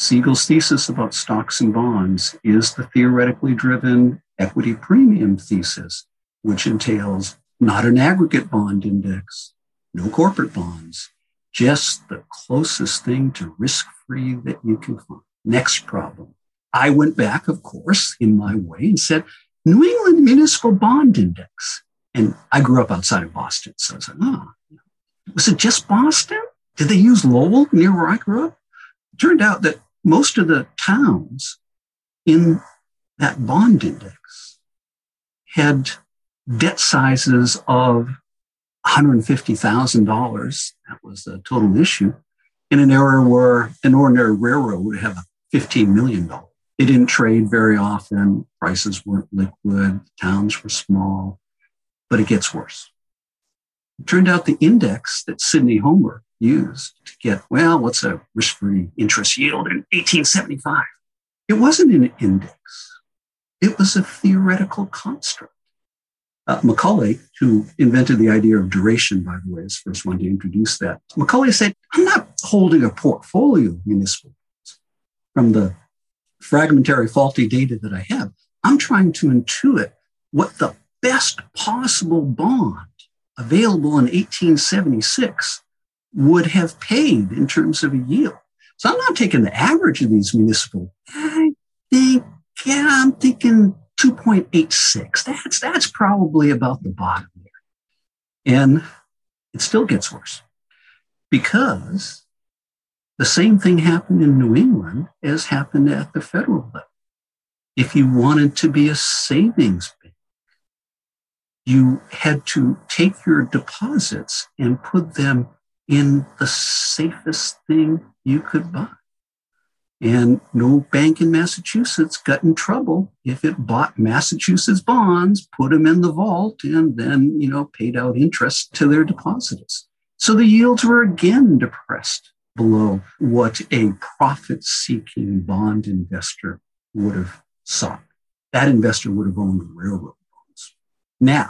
[0.00, 6.06] Siegel's thesis about stocks and bonds is the theoretically driven equity premium thesis,
[6.42, 9.54] which entails not an aggregate bond index,
[9.92, 11.10] no corporate bonds,
[11.52, 15.22] just the closest thing to risk free that you can find.
[15.44, 16.36] Next problem.
[16.72, 19.24] I went back, of course, in my way and said,
[19.64, 21.82] New England Municipal Bond Index.
[22.14, 23.74] And I grew up outside of Boston.
[23.78, 24.52] So I was like, oh,
[25.34, 26.40] was it just Boston?
[26.76, 28.58] Did they use Lowell near where I grew up?
[29.12, 31.58] It turned out that most of the towns
[32.24, 32.62] in
[33.18, 34.58] that bond index
[35.54, 35.90] had
[36.56, 38.08] debt sizes of
[38.86, 40.72] $150,000.
[40.88, 42.14] That was the total issue
[42.70, 45.18] in an era where an ordinary railroad would have
[45.54, 46.28] $15 million.
[46.78, 48.46] They didn't trade very often.
[48.60, 50.00] Prices weren't liquid.
[50.20, 51.38] Towns were small,
[52.08, 52.90] but it gets worse.
[53.98, 58.56] It turned out the index that Sidney Homer used to get, well, what's a risk
[58.56, 60.84] free interest yield in 1875?
[61.48, 63.00] It wasn't an index,
[63.60, 65.52] it was a theoretical construct.
[66.46, 70.18] Uh, Macaulay, who invented the idea of duration, by the way, is the first one
[70.18, 71.00] to introduce that.
[71.14, 74.80] Macaulay said, I'm not holding a portfolio of municipal bonds
[75.34, 75.74] from the
[76.40, 78.32] fragmentary, faulty data that I have.
[78.64, 79.92] I'm trying to intuit
[80.30, 82.78] what the best possible bond
[83.38, 85.62] available in 1876
[86.14, 88.34] would have paid in terms of a yield.
[88.76, 90.92] So I'm not taking the average of these municipal.
[91.08, 91.52] I
[91.90, 92.24] think,
[92.66, 95.24] yeah, I'm thinking 2.86.
[95.24, 98.54] That's, that's probably about the bottom there.
[98.54, 98.84] And
[99.52, 100.42] it still gets worse
[101.30, 102.24] because
[103.18, 106.82] the same thing happened in New England as happened at the federal level.
[107.76, 109.94] If you wanted to be a savings
[111.68, 115.46] you had to take your deposits and put them
[115.86, 118.88] in the safest thing you could buy.
[120.00, 125.86] And no bank in Massachusetts got in trouble if it bought Massachusetts bonds, put them
[125.86, 129.88] in the vault, and then, you know, paid out interest to their depositors.
[130.16, 136.60] So the yields were again depressed below what a profit seeking bond investor
[136.94, 138.02] would have sought.
[138.54, 140.17] That investor would have owned the railroad bonds.
[141.20, 141.48] Now,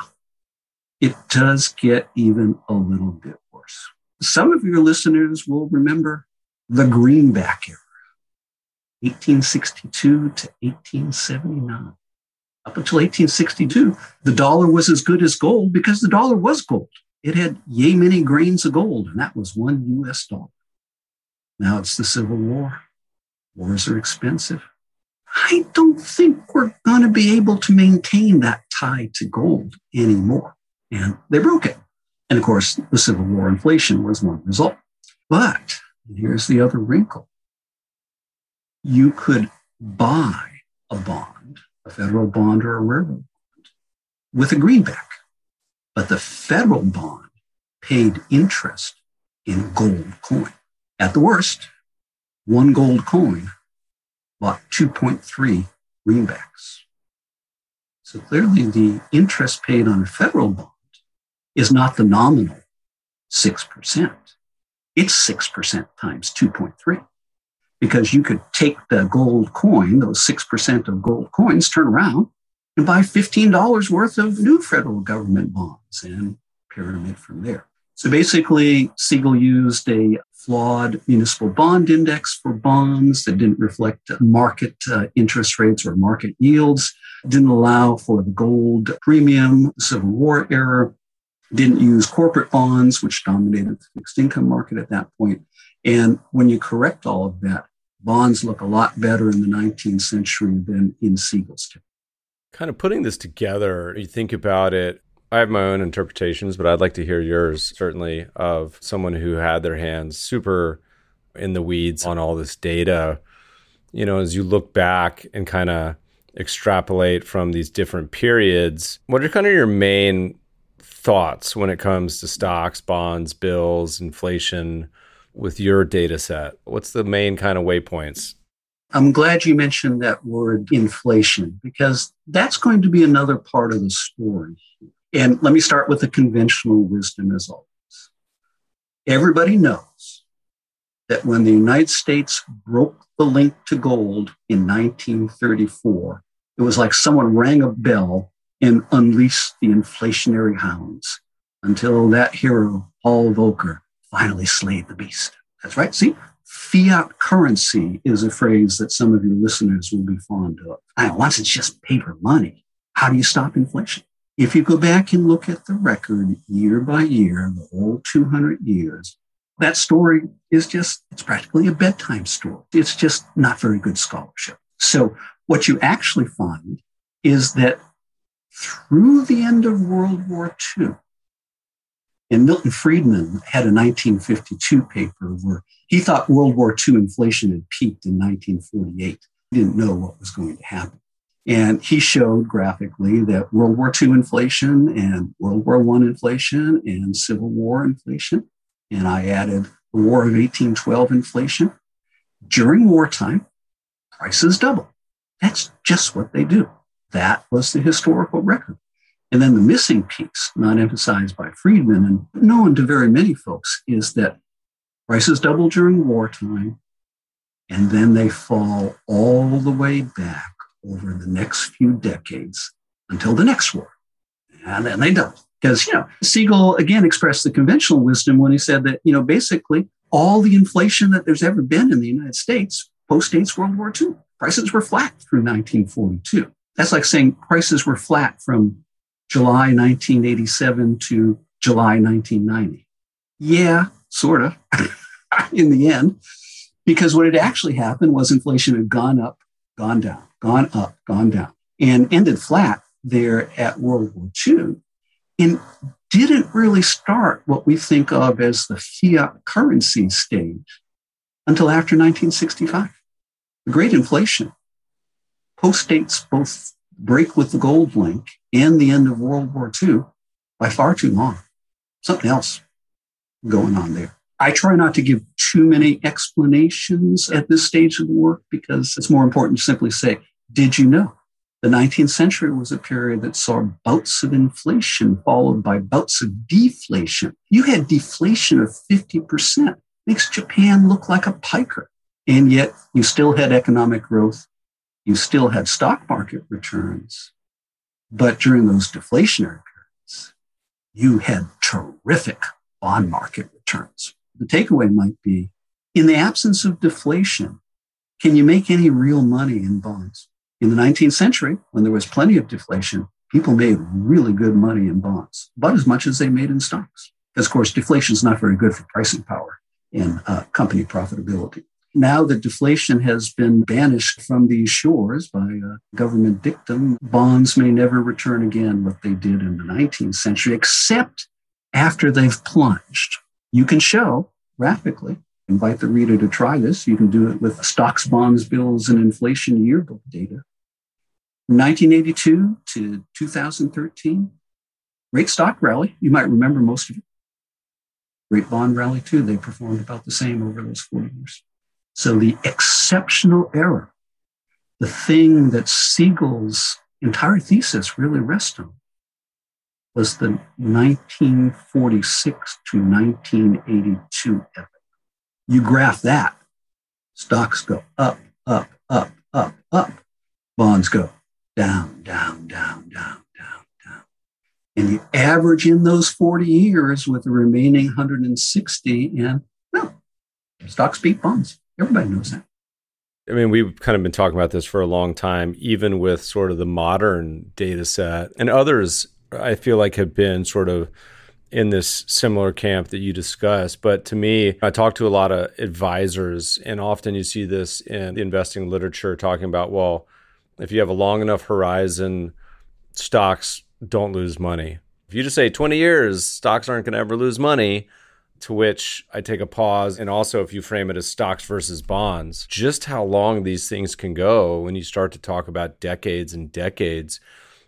[1.00, 3.88] it does get even a little bit worse.
[4.20, 6.26] Some of your listeners will remember
[6.68, 7.78] the greenback era,
[9.00, 11.92] 1862 to 1879.
[12.66, 16.88] Up until 1862, the dollar was as good as gold because the dollar was gold.
[17.22, 20.48] It had yay many grains of gold, and that was one US dollar.
[21.58, 22.82] Now it's the Civil War.
[23.56, 24.62] Wars are expensive.
[25.44, 30.56] I don't think we're going to be able to maintain that tie to gold anymore.
[30.90, 31.76] And they broke it.
[32.28, 34.76] And of course, the Civil War inflation was one result.
[35.30, 35.80] But
[36.14, 37.28] here's the other wrinkle
[38.82, 40.60] you could buy
[40.90, 43.68] a bond, a federal bond or a railroad bond,
[44.32, 45.10] with a greenback.
[45.94, 47.30] But the federal bond
[47.82, 48.94] paid interest
[49.46, 50.52] in gold coin.
[50.98, 51.68] At the worst,
[52.44, 53.50] one gold coin
[54.40, 55.66] bought 2.3
[56.06, 56.80] greenbacks.
[58.02, 60.68] So clearly, the interest paid on a federal bond
[61.54, 62.56] is not the nominal
[63.30, 64.16] 6%.
[64.96, 67.06] It's 6% times 2.3
[67.80, 72.28] because you could take the gold coin, those 6% of gold coins, turn around
[72.76, 76.38] and buy $15 worth of new federal government bonds and
[76.72, 77.66] pyramid from there.
[77.94, 80.18] So basically, Siegel used a
[80.48, 86.34] flawed municipal bond index for bonds that didn't reflect market uh, interest rates or market
[86.38, 86.94] yields,
[87.28, 90.94] didn't allow for the gold premium, Civil War era,
[91.52, 95.42] didn't use corporate bonds, which dominated the fixed income market at that point.
[95.84, 97.66] And when you correct all of that,
[98.00, 101.82] bonds look a lot better in the 19th century than in Siegel's time.
[102.54, 105.02] Kind of putting this together, you think about it.
[105.30, 109.32] I have my own interpretations, but I'd like to hear yours, certainly, of someone who
[109.32, 110.80] had their hands super
[111.34, 113.20] in the weeds on all this data.
[113.92, 115.96] You know, as you look back and kind of
[116.36, 120.38] extrapolate from these different periods, what are kind of your main
[120.78, 124.88] thoughts when it comes to stocks, bonds, bills, inflation
[125.34, 126.54] with your data set?
[126.64, 128.34] What's the main kind of waypoints?
[128.92, 133.82] I'm glad you mentioned that word inflation because that's going to be another part of
[133.82, 134.56] the story.
[135.12, 137.66] And let me start with the conventional wisdom as always.
[139.06, 140.24] Everybody knows
[141.08, 146.22] that when the United States broke the link to gold in 1934,
[146.58, 151.20] it was like someone rang a bell and unleashed the inflationary hounds
[151.62, 153.80] until that hero, Paul Volcker,
[154.10, 155.36] finally slayed the beast.
[155.62, 155.94] That's right.
[155.94, 160.78] See, fiat currency is a phrase that some of your listeners will be fond of.
[160.96, 164.02] And once it's just paper money, how do you stop inflation?
[164.38, 168.60] If you go back and look at the record year by year, the whole 200
[168.60, 169.18] years,
[169.58, 172.62] that story is just, it's practically a bedtime story.
[172.72, 174.58] It's just not very good scholarship.
[174.78, 175.16] So
[175.46, 176.80] what you actually find
[177.24, 177.80] is that
[178.54, 180.90] through the end of World War II,
[182.30, 187.68] and Milton Friedman had a 1952 paper where he thought World War II inflation had
[187.70, 189.18] peaked in 1948.
[189.50, 191.00] He didn't know what was going to happen.
[191.48, 197.16] And he showed graphically that World War II inflation and World War I inflation and
[197.16, 198.50] Civil War inflation,
[198.90, 201.72] and I added the War of 1812 inflation,
[202.46, 203.46] during wartime,
[204.12, 204.90] prices double.
[205.40, 206.68] That's just what they do.
[207.12, 208.76] That was the historical record.
[209.32, 213.82] And then the missing piece, not emphasized by Friedman and known to very many folks,
[213.86, 214.38] is that
[215.06, 216.78] prices double during wartime
[217.70, 220.57] and then they fall all the way back
[220.90, 222.72] over the next few decades
[223.10, 223.92] until the next war.
[224.66, 225.38] And then they double.
[225.60, 229.22] Because, you know, Siegel again expressed the conventional wisdom when he said that, you know,
[229.22, 233.92] basically all the inflation that there's ever been in the United States postdates World War
[234.00, 234.14] II.
[234.38, 236.52] Prices were flat through 1942.
[236.76, 238.84] That's like saying prices were flat from
[239.28, 242.86] July 1987 to July 1990.
[243.40, 244.56] Yeah, sort of,
[245.52, 246.20] in the end,
[246.86, 249.38] because what had actually happened was inflation had gone up,
[249.78, 254.76] gone down, gone up, gone down, and ended flat there at World War II
[255.38, 255.60] and
[256.10, 260.82] didn't really start what we think of as the fiat currency stage
[261.46, 262.90] until after 1965.
[263.66, 264.52] The Great Inflation
[265.56, 270.00] postdates both break with the gold link and the end of World War II
[270.58, 271.38] by far too long.
[272.02, 272.62] Something else
[273.46, 274.17] going on there.
[274.40, 278.94] I try not to give too many explanations at this stage of the work because
[278.96, 280.18] it's more important to simply say,
[280.52, 281.14] did you know?
[281.62, 286.46] The 19th century was a period that saw bouts of inflation followed by bouts of
[286.46, 287.36] deflation.
[287.50, 289.74] You had deflation of 50%,
[290.06, 291.90] makes Japan look like a piker.
[292.28, 294.46] And yet you still had economic growth
[295.08, 297.32] you still had stock market returns,
[298.12, 300.34] but during those deflationary periods,
[300.92, 302.42] you had terrific
[302.82, 304.14] bond market returns.
[304.38, 305.50] The takeaway might be
[305.94, 307.60] in the absence of deflation,
[308.20, 310.28] can you make any real money in bonds?
[310.60, 314.82] In the 19th century, when there was plenty of deflation, people made really good money
[314.82, 317.12] in bonds, about as much as they made in stocks.
[317.34, 319.58] Because, of course, deflation is not very good for pricing power
[319.92, 321.64] and uh, company profitability.
[321.94, 327.70] Now that deflation has been banished from these shores by a government dictum, bonds may
[327.70, 331.28] never return again what they did in the 19th century, except
[331.72, 333.18] after they've plunged.
[333.52, 335.18] You can show graphically,
[335.48, 336.86] invite the reader to try this.
[336.86, 340.42] You can do it with stocks, bonds, bills, and inflation yearbook data.
[341.46, 344.30] From 1982 to 2013,
[345.14, 345.96] great stock rally.
[346.00, 347.02] You might remember most of it.
[348.30, 349.22] Great bond rally, too.
[349.22, 351.42] They performed about the same over those 40 years.
[351.94, 353.92] So the exceptional error,
[354.78, 358.74] the thing that Siegel's entire thesis really rests on,
[359.98, 364.70] was the 1946 to 1982 epoch.
[365.48, 366.36] You graph that,
[367.14, 369.90] stocks go up, up, up, up, up.
[370.56, 371.10] Bonds go
[371.56, 374.04] down, down, down, down, down, down.
[374.76, 379.40] And you average in those 40 years with the remaining 160, and
[379.72, 379.94] no,
[380.68, 381.58] Stocks beat bonds.
[381.80, 382.44] Everybody knows that.
[383.28, 386.22] I mean, we've kind of been talking about this for a long time, even with
[386.22, 388.30] sort of the modern data set.
[388.38, 390.88] And others, I feel like, have been sort of
[391.50, 393.80] in this similar camp that you discussed.
[393.80, 397.80] But to me, I talk to a lot of advisors, and often you see this
[397.80, 400.06] in the investing literature talking about, well,
[400.58, 402.32] if you have a long enough horizon,
[402.92, 404.78] stocks don't lose money.
[405.08, 407.88] If you just say 20 years, stocks aren't going to ever lose money,
[408.40, 409.98] to which I take a pause.
[409.98, 413.94] And also, if you frame it as stocks versus bonds, just how long these things
[413.94, 417.20] can go when you start to talk about decades and decades.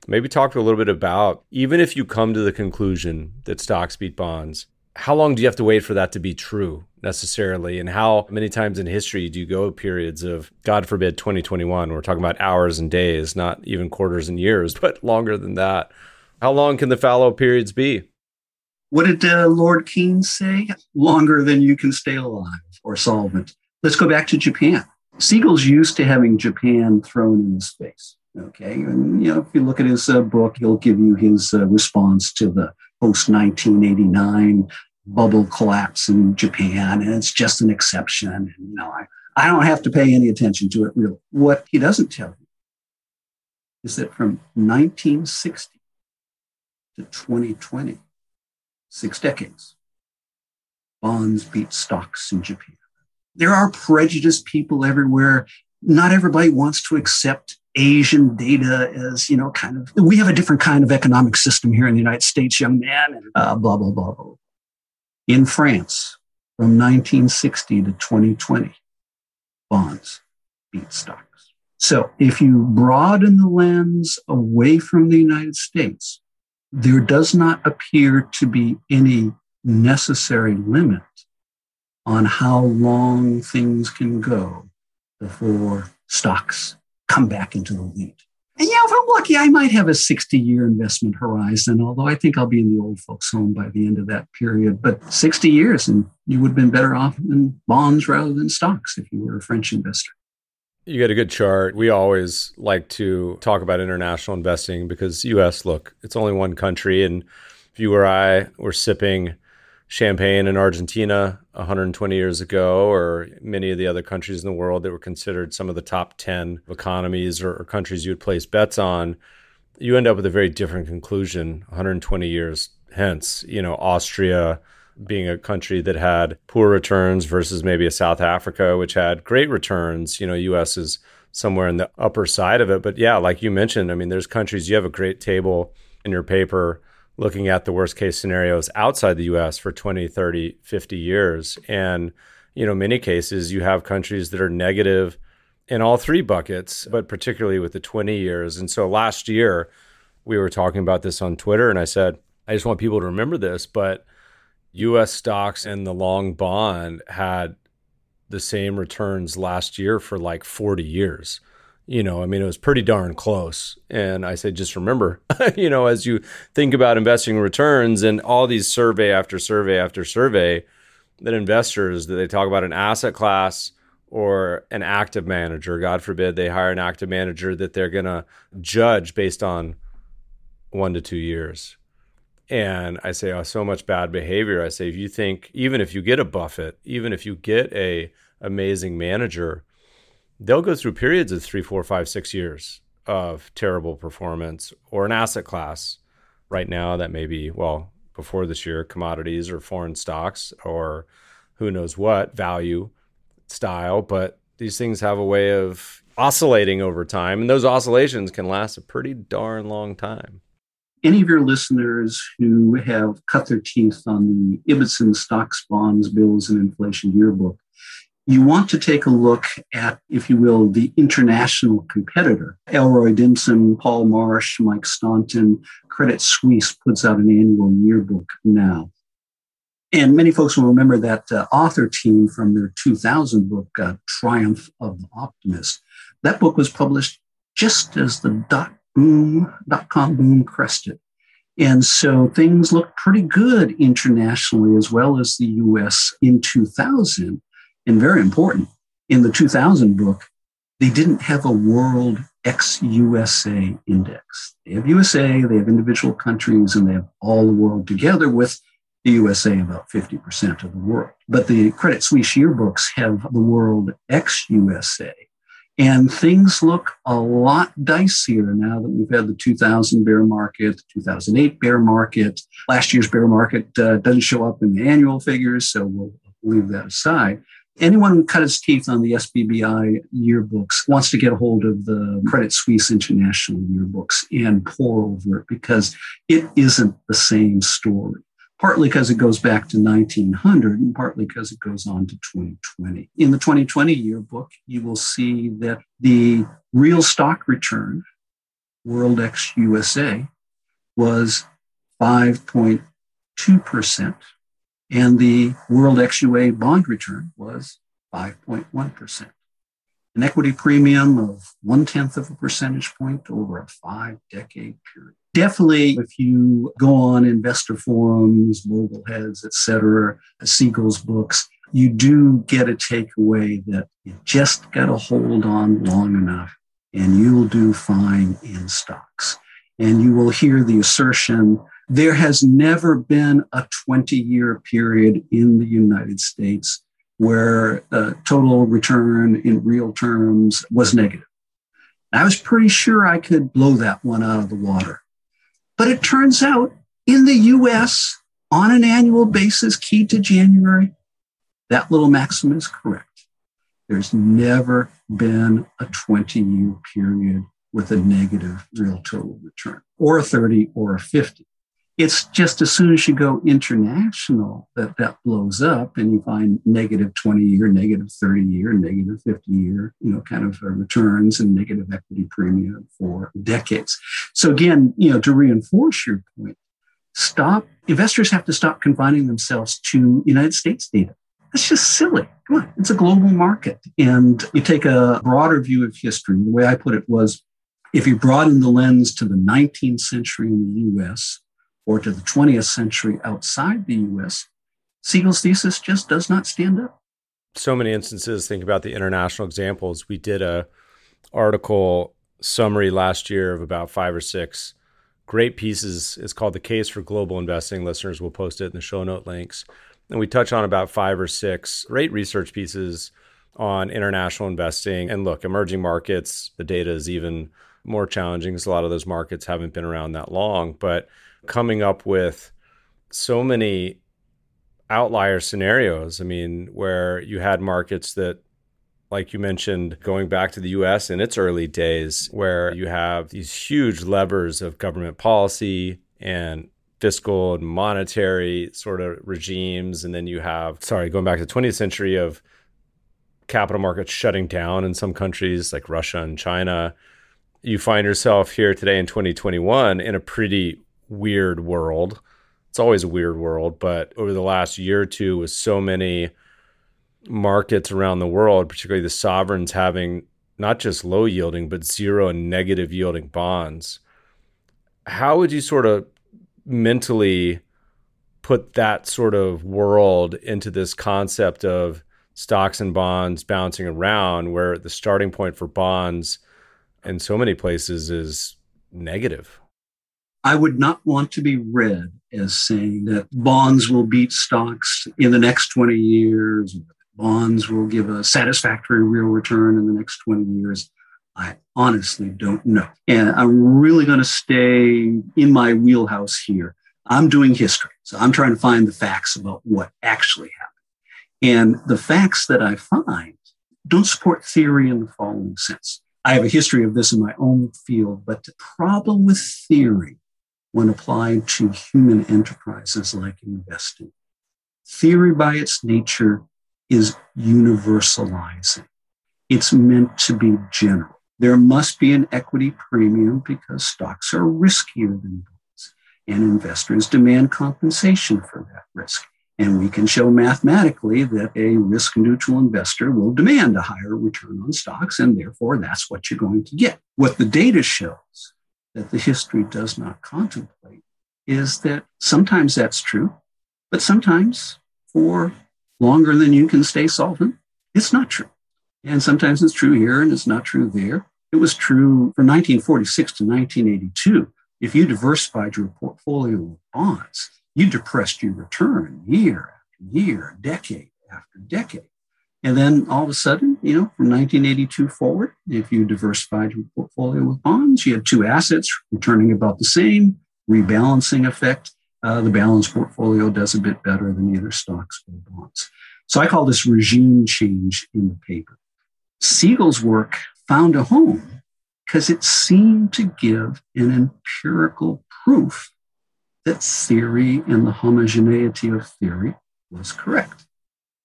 [0.06, 3.96] Maybe talk a little bit about even if you come to the conclusion that stocks
[3.96, 7.78] beat bonds, how long do you have to wait for that to be true necessarily?
[7.78, 11.92] And how many times in history do you go periods of, God forbid, 2021?
[11.92, 15.92] We're talking about hours and days, not even quarters and years, but longer than that.
[16.42, 18.08] How long can the fallow periods be?
[18.88, 20.68] What did uh, Lord Keynes say?
[20.94, 23.54] Longer than you can stay alive or solvent.
[23.82, 24.84] Let's go back to Japan.
[25.18, 28.16] Siegel's used to having Japan thrown into space.
[28.38, 28.74] Okay.
[28.74, 31.66] And, you know, if you look at his uh, book, he'll give you his uh,
[31.66, 34.68] response to the post 1989
[35.06, 37.02] bubble collapse in Japan.
[37.02, 38.32] And it's just an exception.
[38.32, 39.06] And, you know, I,
[39.36, 41.16] I don't have to pay any attention to it really.
[41.30, 42.46] What he doesn't tell you
[43.82, 45.80] is that from 1960
[46.98, 47.98] to 2020,
[48.90, 49.76] six decades.
[51.00, 52.76] Bonds beat stocks in Japan.
[53.34, 55.46] There are prejudiced people everywhere.
[55.80, 60.32] Not everybody wants to accept Asian data as, you know, kind of, we have a
[60.32, 63.76] different kind of economic system here in the United States, young man, and uh, blah,
[63.76, 64.34] blah, blah, blah.
[65.28, 66.18] In France,
[66.56, 68.74] from 1960 to 2020,
[69.68, 70.20] bonds
[70.72, 71.52] beat stocks.
[71.78, 76.20] So if you broaden the lens away from the United States,
[76.72, 79.32] there does not appear to be any
[79.64, 81.02] necessary limit
[82.04, 84.68] on how long things can go
[85.20, 86.76] before stocks
[87.10, 88.14] come back into the lead.
[88.58, 92.14] And yeah, if I'm lucky, I might have a 60 year investment horizon, although I
[92.14, 94.82] think I'll be in the old folks' home by the end of that period.
[94.82, 98.98] But 60 years, and you would have been better off in bonds rather than stocks
[98.98, 100.10] if you were a French investor.
[100.84, 101.74] You got a good chart.
[101.74, 107.02] We always like to talk about international investing because US, look, it's only one country.
[107.02, 107.24] And
[107.72, 109.34] if you or I were sipping
[109.90, 114.84] champagne in Argentina 120 years ago, or many of the other countries in the world
[114.84, 118.46] that were considered some of the top 10 economies or, or countries you would place
[118.46, 119.16] bets on,
[119.78, 123.44] you end up with a very different conclusion 120 years hence.
[123.48, 124.60] You know, Austria,
[125.04, 129.50] being a country that had poor returns versus maybe a South Africa, which had great
[129.50, 130.20] returns.
[130.20, 131.00] You know, US is
[131.32, 132.80] somewhere in the upper side of it.
[132.80, 135.72] But yeah, like you mentioned, I mean, there's countries, you have a great table
[136.04, 136.80] in your paper
[137.20, 141.58] looking at the worst case scenarios outside the US for 20, 30, 50 years.
[141.68, 142.12] And,
[142.54, 145.18] you know, many cases you have countries that are negative
[145.68, 148.56] in all three buckets, but particularly with the 20 years.
[148.56, 149.68] And so last year,
[150.24, 152.18] we were talking about this on Twitter, and I said,
[152.48, 154.06] I just want people to remember this, but
[154.72, 157.56] US stocks and the long bond had
[158.30, 161.40] the same returns last year for like 40 years.
[161.90, 163.76] You know, I mean, it was pretty darn close.
[163.90, 165.20] And I said, just remember,
[165.56, 166.20] you know, as you
[166.54, 170.64] think about investing returns and all these survey after survey after survey,
[171.20, 173.72] that investors that they talk about an asset class
[174.06, 178.24] or an active manager, God forbid they hire an active manager that they're going to
[178.60, 179.74] judge based on
[180.70, 181.76] one to two years
[182.48, 184.62] and I say, oh, so much bad behavior.
[184.62, 187.72] I say, if you think, even if you get a Buffett, even if you get
[187.72, 189.62] a amazing manager,
[190.40, 195.12] they'll go through periods of three, four, five, six years of terrible performance or an
[195.12, 195.98] asset class.
[196.48, 201.06] Right now, that may be, well, before this year, commodities or foreign stocks or
[201.54, 202.90] who knows what value
[203.46, 204.02] style.
[204.02, 208.76] But these things have a way of oscillating over time, and those oscillations can last
[208.76, 210.40] a pretty darn long time
[211.02, 214.26] any of your listeners who have cut their teeth on
[214.66, 217.58] the Ibbotson stocks, bonds, bills, and inflation yearbook,
[218.30, 222.56] you want to take a look at, if you will, the international competitor.
[222.68, 228.92] Elroy Dimson, Paul Marsh, Mike Staunton, Credit Suisse puts out an annual yearbook now.
[229.92, 234.70] And many folks will remember that uh, author team from their 2000 book, uh, Triumph
[234.80, 235.82] of the Optimist.
[236.22, 237.20] That book was published
[237.56, 241.00] just as the dot boom, dot com boom crested.
[241.58, 247.42] And so things looked pretty good internationally as well as the US in 2000.
[247.90, 248.68] And very important,
[249.08, 250.22] in the 2000 book,
[250.78, 254.54] they didn't have a world ex USA index.
[254.64, 258.60] They have USA, they have individual countries, and they have all the world together with
[259.04, 261.10] the USA about 50% of the world.
[261.28, 265.12] But the Credit Suisse yearbooks have the world ex USA.
[265.76, 270.82] And things look a lot dicier now that we've had the 2000 bear market, the
[270.94, 272.40] 2008 bear market.
[272.68, 276.12] Last year's bear market uh, doesn't show up in the annual figures, so we'll
[276.42, 277.42] leave that aside.
[277.78, 281.86] Anyone who cut his teeth on the SBBI yearbooks wants to get a hold of
[281.86, 285.96] the Credit Suisse International yearbooks and pour over it because
[286.28, 288.22] it isn't the same story
[288.60, 293.08] partly because it goes back to 1900 and partly because it goes on to 2020.
[293.16, 298.02] In the 2020 yearbook, you will see that the real stock return,
[298.84, 300.28] World ex USA,
[300.96, 301.46] was
[302.02, 304.14] 5.2%,
[304.90, 307.78] and the World XUA bond return was
[308.14, 309.30] 5.1%.
[310.16, 315.14] An equity premium of one tenth of a percentage point over a five decade period
[315.34, 322.72] definitely if you go on investor forums bogleheads etc siegel's books you do get a
[322.72, 326.56] takeaway that you just got to hold on long enough
[326.92, 329.38] and you'll do fine in stocks
[329.78, 331.60] and you will hear the assertion
[331.90, 336.82] there has never been a 20 year period in the united states
[337.18, 341.26] where the total return in real terms was negative
[342.12, 345.02] I was pretty sure I could blow that one out of the water.
[345.76, 346.74] But it turns out
[347.06, 348.18] in the US,
[348.50, 350.92] on an annual basis, key to January,
[351.68, 353.26] that little maxim is correct.
[353.88, 360.22] There's never been a 20 year period with a negative real total return, or a
[360.22, 361.46] 30 or a 50.
[362.02, 366.58] It's just as soon as you go international that that blows up and you find
[366.64, 371.40] negative 20 year, negative 30 year, negative 50 year, you know, kind of uh, returns
[371.40, 373.98] and negative equity premium for decades.
[374.32, 376.56] So again, you know, to reinforce your point,
[377.14, 381.14] stop, investors have to stop confining themselves to United States data.
[381.52, 382.26] That's just silly.
[382.46, 383.78] Come on, it's a global market.
[383.98, 386.36] And you take a broader view of history.
[386.36, 387.42] The way I put it was
[387.92, 391.40] if you broaden the lens to the 19th century in the US,
[391.90, 394.46] or to the 20th century outside the US,
[395.02, 397.00] Siegel's thesis just does not stand up.
[397.56, 398.46] So many instances.
[398.46, 400.08] Think about the international examples.
[400.08, 400.68] We did a
[401.32, 404.74] article summary last year of about five or six
[405.26, 406.16] great pieces.
[406.22, 407.84] It's called The Case for Global Investing.
[407.84, 409.64] Listeners will post it in the show note links.
[410.10, 413.10] And we touch on about five or six great research pieces
[413.56, 415.10] on international investing.
[415.10, 417.50] And look, emerging markets, the data is even
[417.82, 420.74] more challenging because a lot of those markets haven't been around that long.
[420.74, 421.08] But
[421.46, 422.52] coming up with
[423.10, 423.98] so many
[424.88, 426.20] outlier scenarios.
[426.20, 428.38] I mean, where you had markets that,
[429.10, 433.30] like you mentioned, going back to the US in its early days, where you have
[433.30, 436.68] these huge levers of government policy and
[437.00, 440.04] fiscal and monetary sort of regimes.
[440.04, 442.42] And then you have, sorry, going back to the 20th century of
[443.48, 446.94] capital markets shutting down in some countries like Russia and China.
[447.62, 450.80] You find yourself here today in 2021 in a pretty
[451.10, 452.20] weird world.
[452.70, 456.30] It's always a weird world, but over the last year or two, with so many
[457.28, 460.22] markets around the world, particularly the sovereigns having
[460.56, 463.98] not just low yielding, but zero and negative yielding bonds,
[465.06, 466.06] how would you sort of
[466.64, 467.60] mentally
[468.42, 472.02] put that sort of world into this concept of
[472.34, 476.38] stocks and bonds bouncing around, where the starting point for bonds
[477.04, 478.56] in so many places is
[478.92, 479.60] negative?
[480.42, 485.32] I would not want to be read as saying that bonds will beat stocks in
[485.32, 486.76] the next 20 years,
[487.14, 490.90] bonds will give a satisfactory real return in the next 20 years.
[491.36, 492.88] I honestly don't know.
[493.06, 496.74] And I'm really going to stay in my wheelhouse here.
[497.06, 497.90] I'm doing history.
[498.02, 500.70] So I'm trying to find the facts about what actually happened.
[501.42, 503.34] And the facts that I find
[503.86, 506.02] don't support theory in the following sense.
[506.24, 510.16] I have a history of this in my own field, but the problem with theory
[510.72, 514.12] when applied to human enterprises like investing.
[514.86, 516.42] Theory by its nature
[516.88, 518.86] is universalizing.
[519.48, 521.20] It's meant to be general.
[521.38, 525.94] There must be an equity premium because stocks are riskier than bonds,
[526.28, 529.24] and investors demand compensation for that risk.
[529.58, 534.60] And we can show mathematically that a risk neutral investor will demand a higher return
[534.62, 536.98] on stocks, and therefore that's what you're going to get.
[537.16, 538.54] What the data shows
[538.94, 541.02] that the history does not contemplate
[541.46, 543.34] is that sometimes that's true,
[543.90, 544.78] but sometimes
[545.12, 545.52] for
[545.98, 547.56] longer than you can stay solvent,
[547.94, 548.50] it's not true.
[549.04, 551.26] And sometimes it's true here and it's not true there.
[551.52, 554.52] It was true from 1946 to 1982.
[554.80, 561.10] If you diversified your portfolio of bonds, you depressed your return year after year, decade
[561.30, 562.08] after decade.
[562.62, 566.84] And then all of a sudden, you know, from 1982 forward, if you diversified your
[566.94, 570.38] portfolio with bonds, you had two assets returning about the same,
[570.70, 571.92] rebalancing effect.
[572.22, 575.90] Uh, the balanced portfolio does a bit better than either stocks or bonds.
[576.26, 578.78] So I call this regime change in the paper.
[579.40, 580.36] Siegel's work
[580.68, 581.62] found a home
[582.06, 585.92] because it seemed to give an empirical proof
[586.66, 589.54] that theory and the homogeneity of theory
[589.90, 590.66] was correct.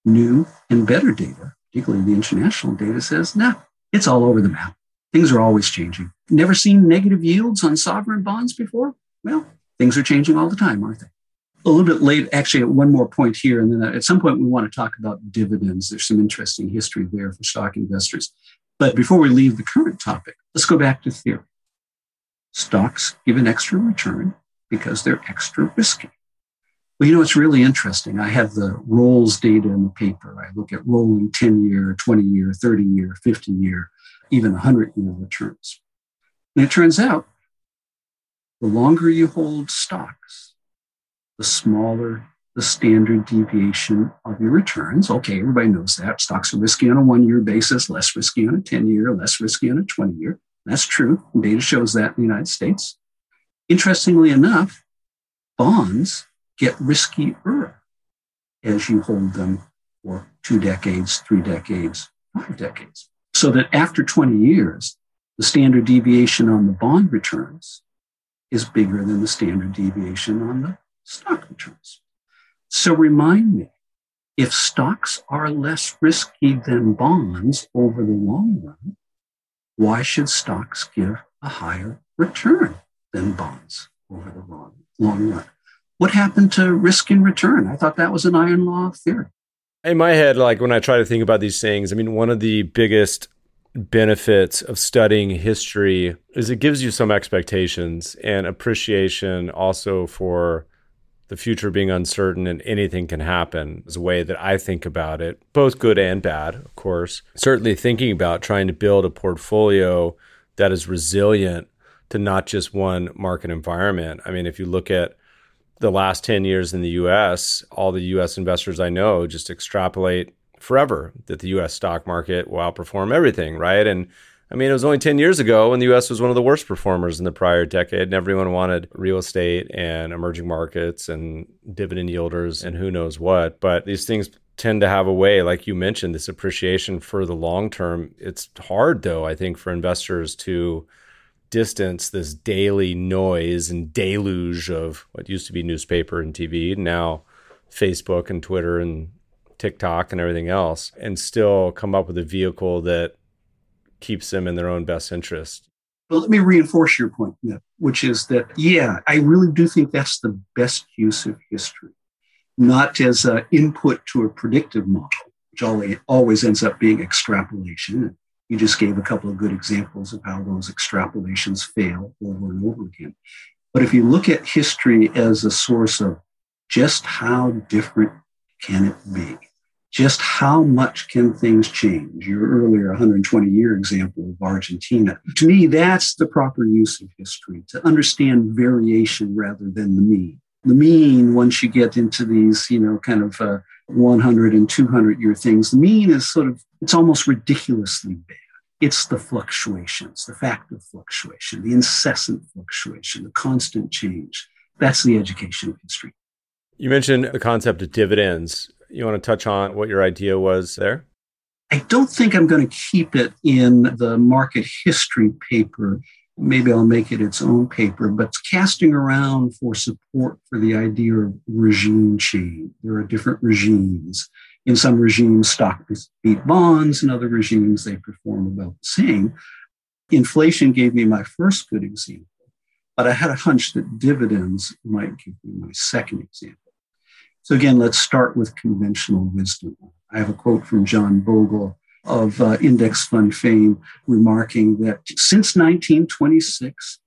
[0.05, 3.55] New and better data, particularly the international data, says, nah,
[3.91, 4.75] it's all over the map.
[5.11, 6.11] Things are always changing.
[6.29, 8.93] Never seen negative yields on sovereign bonds before?
[9.23, 9.47] Well,
[9.79, 11.07] things are changing all the time, aren't they?
[11.65, 14.45] A little bit late, actually, one more point here, and then at some point we
[14.45, 15.89] want to talk about dividends.
[15.89, 18.31] There's some interesting history there for stock investors.
[18.77, 21.39] But before we leave the current topic, let's go back to theory.
[22.51, 24.35] Stocks give an extra return
[24.69, 26.09] because they're extra risky.
[26.99, 28.19] Well, you know, it's really interesting.
[28.19, 30.41] I have the rolls data in the paper.
[30.41, 33.89] I look at rolling 10 year, 20 year, 30 year, 50 year,
[34.31, 35.81] even 100 year returns.
[36.55, 37.27] And it turns out
[38.61, 40.53] the longer you hold stocks,
[41.37, 45.09] the smaller the standard deviation of your returns.
[45.09, 46.21] Okay, everybody knows that.
[46.21, 49.41] Stocks are risky on a one year basis, less risky on a 10 year, less
[49.41, 50.39] risky on a 20 year.
[50.65, 51.23] That's true.
[51.39, 52.97] Data shows that in the United States.
[53.67, 54.83] Interestingly enough,
[55.57, 56.27] bonds
[56.57, 57.75] get riskier
[58.63, 59.61] as you hold them
[60.03, 63.09] for two decades, three decades, five decades.
[63.33, 64.97] So that after 20 years,
[65.37, 67.81] the standard deviation on the bond returns
[68.51, 72.01] is bigger than the standard deviation on the stock returns.
[72.69, 73.69] So remind me,
[74.37, 78.97] if stocks are less risky than bonds over the long run,
[79.75, 82.75] why should stocks give a higher return?
[83.15, 85.45] than bonds over the long, long run.
[85.97, 87.67] What happened to risk and return?
[87.67, 89.27] I thought that was an iron law of theory.
[89.83, 92.29] In my head, like when I try to think about these things, I mean, one
[92.29, 93.27] of the biggest
[93.75, 100.65] benefits of studying history is it gives you some expectations and appreciation also for
[101.27, 105.21] the future being uncertain and anything can happen is a way that I think about
[105.21, 107.21] it, both good and bad, of course.
[107.35, 110.15] Certainly thinking about trying to build a portfolio
[110.55, 111.67] that is resilient
[112.09, 114.21] to not just one market environment.
[114.25, 115.15] I mean, if you look at
[115.79, 120.33] the last 10 years in the US, all the US investors I know just extrapolate
[120.59, 123.85] forever that the US stock market will outperform everything, right?
[123.85, 124.07] And
[124.51, 126.41] I mean, it was only 10 years ago when the US was one of the
[126.41, 131.47] worst performers in the prior decade, and everyone wanted real estate and emerging markets and
[131.73, 133.59] dividend yielders and who knows what.
[133.59, 137.35] But these things tend to have a way, like you mentioned, this appreciation for the
[137.35, 138.13] long term.
[138.17, 140.87] It's hard, though, I think, for investors to
[141.55, 147.21] distance this daily noise and deluge of what used to be newspaper and TV, now
[147.71, 149.07] Facebook and Twitter and
[149.57, 153.15] TikTok and everything else, and still come up with a vehicle that
[154.01, 155.69] keeps them in their own best interest.
[156.09, 157.35] Well, let me reinforce your point,
[157.79, 161.91] which is that, yeah, I really do think that's the best use of history,
[162.57, 165.07] not as an input to a predictive model,
[165.51, 168.17] which always ends up being extrapolation
[168.49, 172.65] you just gave a couple of good examples of how those extrapolations fail over and
[172.65, 173.15] over again.
[173.73, 176.19] But if you look at history as a source of
[176.69, 178.11] just how different
[178.61, 179.37] can it be?
[179.91, 182.27] Just how much can things change?
[182.27, 185.19] Your earlier 120 year example of Argentina.
[185.37, 190.41] To me, that's the proper use of history to understand variation rather than the mean.
[190.65, 195.19] The mean, once you get into these, you know, kind of uh, 100 and 200
[195.19, 195.71] year things.
[195.71, 198.37] The mean is sort of, it's almost ridiculously bad.
[198.81, 204.47] It's the fluctuations, the fact of fluctuation, the incessant fluctuation, the constant change.
[204.79, 206.13] That's the education of history.
[206.77, 208.69] You mentioned the concept of dividends.
[208.89, 211.05] You want to touch on what your idea was there?
[211.71, 216.01] I don't think I'm going to keep it in the market history paper
[216.37, 221.13] maybe I'll make it its own paper, but casting around for support for the idea
[221.13, 222.71] of regime change.
[222.83, 224.29] There are different regimes.
[224.65, 225.87] In some regimes, stock
[226.23, 227.03] beat bonds.
[227.03, 229.33] In other regimes, they perform about the same.
[230.11, 232.27] Inflation gave me my first good example,
[232.97, 236.59] but I had a hunch that dividends might give me my second example.
[237.43, 239.77] So again, let's start with conventional wisdom.
[240.11, 245.55] I have a quote from John Bogle of uh, index fund fame, remarking that since
[245.55, 246.99] 1926,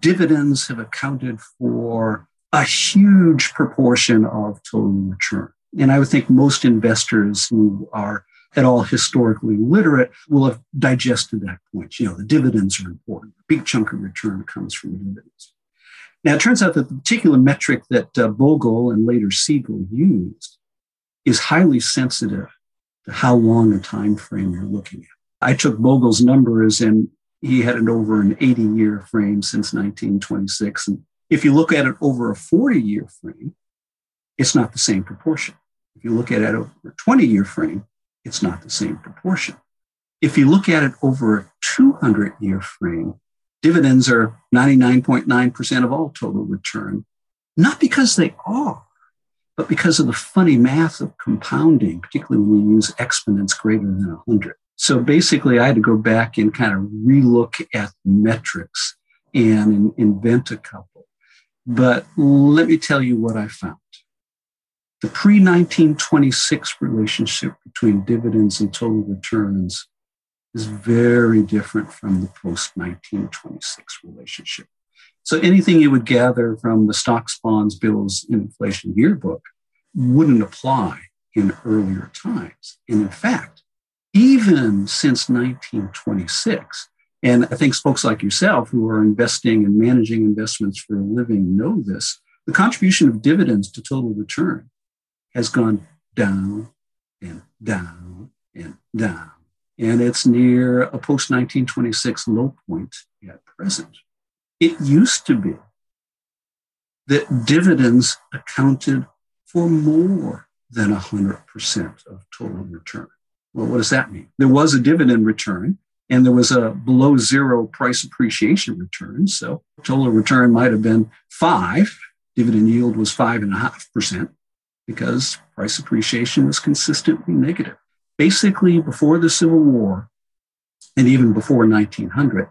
[0.00, 5.52] dividends have accounted for a huge proportion of total return.
[5.78, 8.24] And I would think most investors who are
[8.56, 12.00] at all historically literate will have digested that point.
[12.00, 13.34] You know, the dividends are important.
[13.38, 15.54] A big chunk of return comes from dividends.
[16.24, 20.58] Now, it turns out that the particular metric that uh, Bogle and later Siegel used
[21.24, 22.48] is highly sensitive
[23.08, 25.48] how long a time frame you're looking at.
[25.48, 27.08] I took Bogle's numbers and
[27.40, 30.88] he had it over an 80 year frame since 1926.
[30.88, 33.54] And if you look at it over a 40 year frame,
[34.36, 35.54] it's not the same proportion.
[35.96, 37.84] If you look at it over a 20 year frame,
[38.24, 39.56] it's not the same proportion.
[40.20, 43.14] If you look at it over a 200 year frame,
[43.62, 47.06] dividends are 99.9% of all total return,
[47.56, 48.84] not because they are,
[49.60, 54.06] but because of the funny math of compounding, particularly when you use exponents greater than
[54.24, 54.54] 100.
[54.76, 58.96] So basically, I had to go back and kind of relook at metrics
[59.34, 61.06] and invent a couple.
[61.66, 63.76] But let me tell you what I found.
[65.02, 69.88] The pre 1926 relationship between dividends and total returns
[70.54, 74.68] is very different from the post 1926 relationship.
[75.22, 79.42] So anything you would gather from the stocks, bonds, bills, inflation yearbook
[79.94, 81.00] wouldn't apply
[81.34, 82.78] in earlier times.
[82.88, 83.62] And in fact,
[84.12, 86.88] even since 1926,
[87.22, 91.56] and I think folks like yourself who are investing and managing investments for a living
[91.56, 94.70] know this, the contribution of dividends to total return
[95.34, 96.70] has gone down
[97.20, 99.30] and down and down.
[99.78, 102.94] And it's near a post 1926 low point
[103.28, 103.96] at present.
[104.60, 105.56] It used to be
[107.06, 109.06] that dividends accounted
[109.46, 113.08] for more than 100% of total return.
[113.52, 114.28] Well, what does that mean?
[114.38, 119.26] There was a dividend return and there was a below zero price appreciation return.
[119.26, 121.98] So total return might have been five.
[122.36, 124.30] Dividend yield was five and a half percent
[124.86, 127.76] because price appreciation was consistently negative.
[128.18, 130.10] Basically, before the Civil War
[130.96, 132.50] and even before 1900,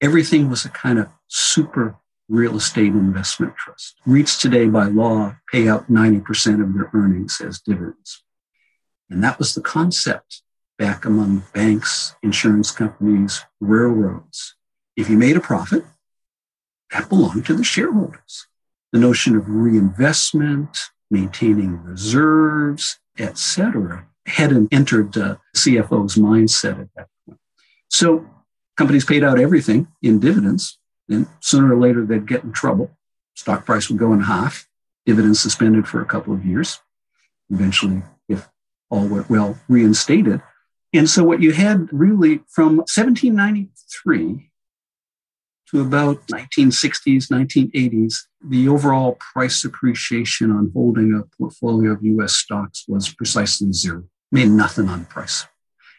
[0.00, 1.96] everything was a kind of super
[2.28, 3.96] real estate investment trust.
[4.06, 8.22] REITs today, by law, pay out 90% of their earnings as dividends.
[9.08, 10.42] And that was the concept
[10.78, 14.56] back among banks, insurance companies, railroads.
[14.96, 15.84] If you made a profit,
[16.90, 18.46] that belonged to the shareholders.
[18.92, 20.76] The notion of reinvestment,
[21.10, 27.38] maintaining reserves, etc., hadn't entered the CFO's mindset at that point.
[27.90, 28.26] So
[28.76, 32.90] companies paid out everything in dividends, and sooner or later they'd get in trouble.
[33.34, 34.66] Stock price would go in half,
[35.04, 36.80] dividends suspended for a couple of years.
[37.50, 38.48] Eventually, if
[38.90, 40.42] all went well, reinstated.
[40.92, 44.50] And so what you had really from 1793
[45.70, 52.84] to about 1960s, 1980s, the overall price appreciation on holding a portfolio of US stocks
[52.88, 55.46] was precisely zero, made nothing on price.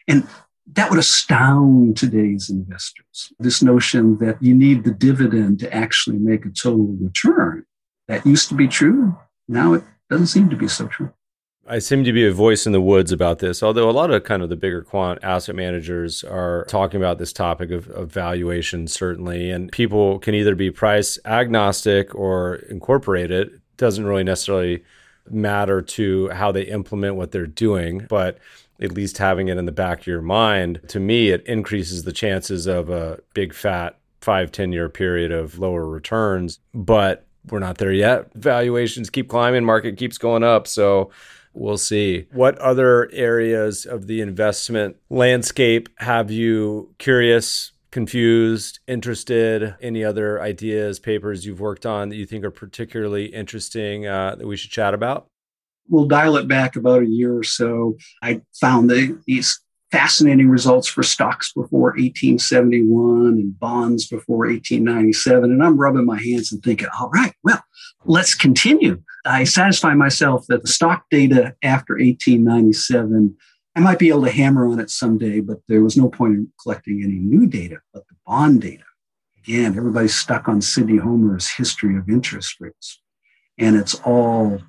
[0.06, 0.26] And
[0.72, 3.32] that would astound today's investors.
[3.38, 7.64] This notion that you need the dividend to actually make a total return.
[8.06, 9.16] That used to be true.
[9.48, 11.12] Now it doesn't seem to be so true.
[11.70, 14.24] I seem to be a voice in the woods about this, although a lot of
[14.24, 18.88] kind of the bigger quant asset managers are talking about this topic of, of valuation,
[18.88, 19.50] certainly.
[19.50, 23.48] And people can either be price agnostic or incorporate it.
[23.48, 23.60] it.
[23.76, 24.82] Doesn't really necessarily
[25.28, 28.38] matter to how they implement what they're doing, but
[28.80, 32.12] at least having it in the back of your mind, to me, it increases the
[32.12, 36.58] chances of a big fat five, 10 year period of lower returns.
[36.74, 38.32] But we're not there yet.
[38.34, 40.66] Valuations keep climbing, market keeps going up.
[40.66, 41.10] So
[41.54, 42.26] we'll see.
[42.32, 49.76] What other areas of the investment landscape have you curious, confused, interested?
[49.80, 54.46] Any other ideas, papers you've worked on that you think are particularly interesting uh, that
[54.46, 55.28] we should chat about?
[55.88, 57.96] We'll dial it back about a year or so.
[58.22, 59.60] I found the, these
[59.90, 65.50] fascinating results for stocks before 1871 and bonds before 1897.
[65.50, 67.62] And I'm rubbing my hands and thinking, all right, well,
[68.04, 69.02] let's continue.
[69.24, 73.36] I satisfy myself that the stock data after 1897,
[73.76, 76.52] I might be able to hammer on it someday, but there was no point in
[76.62, 78.84] collecting any new data, but the bond data.
[79.38, 83.00] Again, everybody's stuck on Sidney Homer's history of interest rates.
[83.58, 84.60] And it's all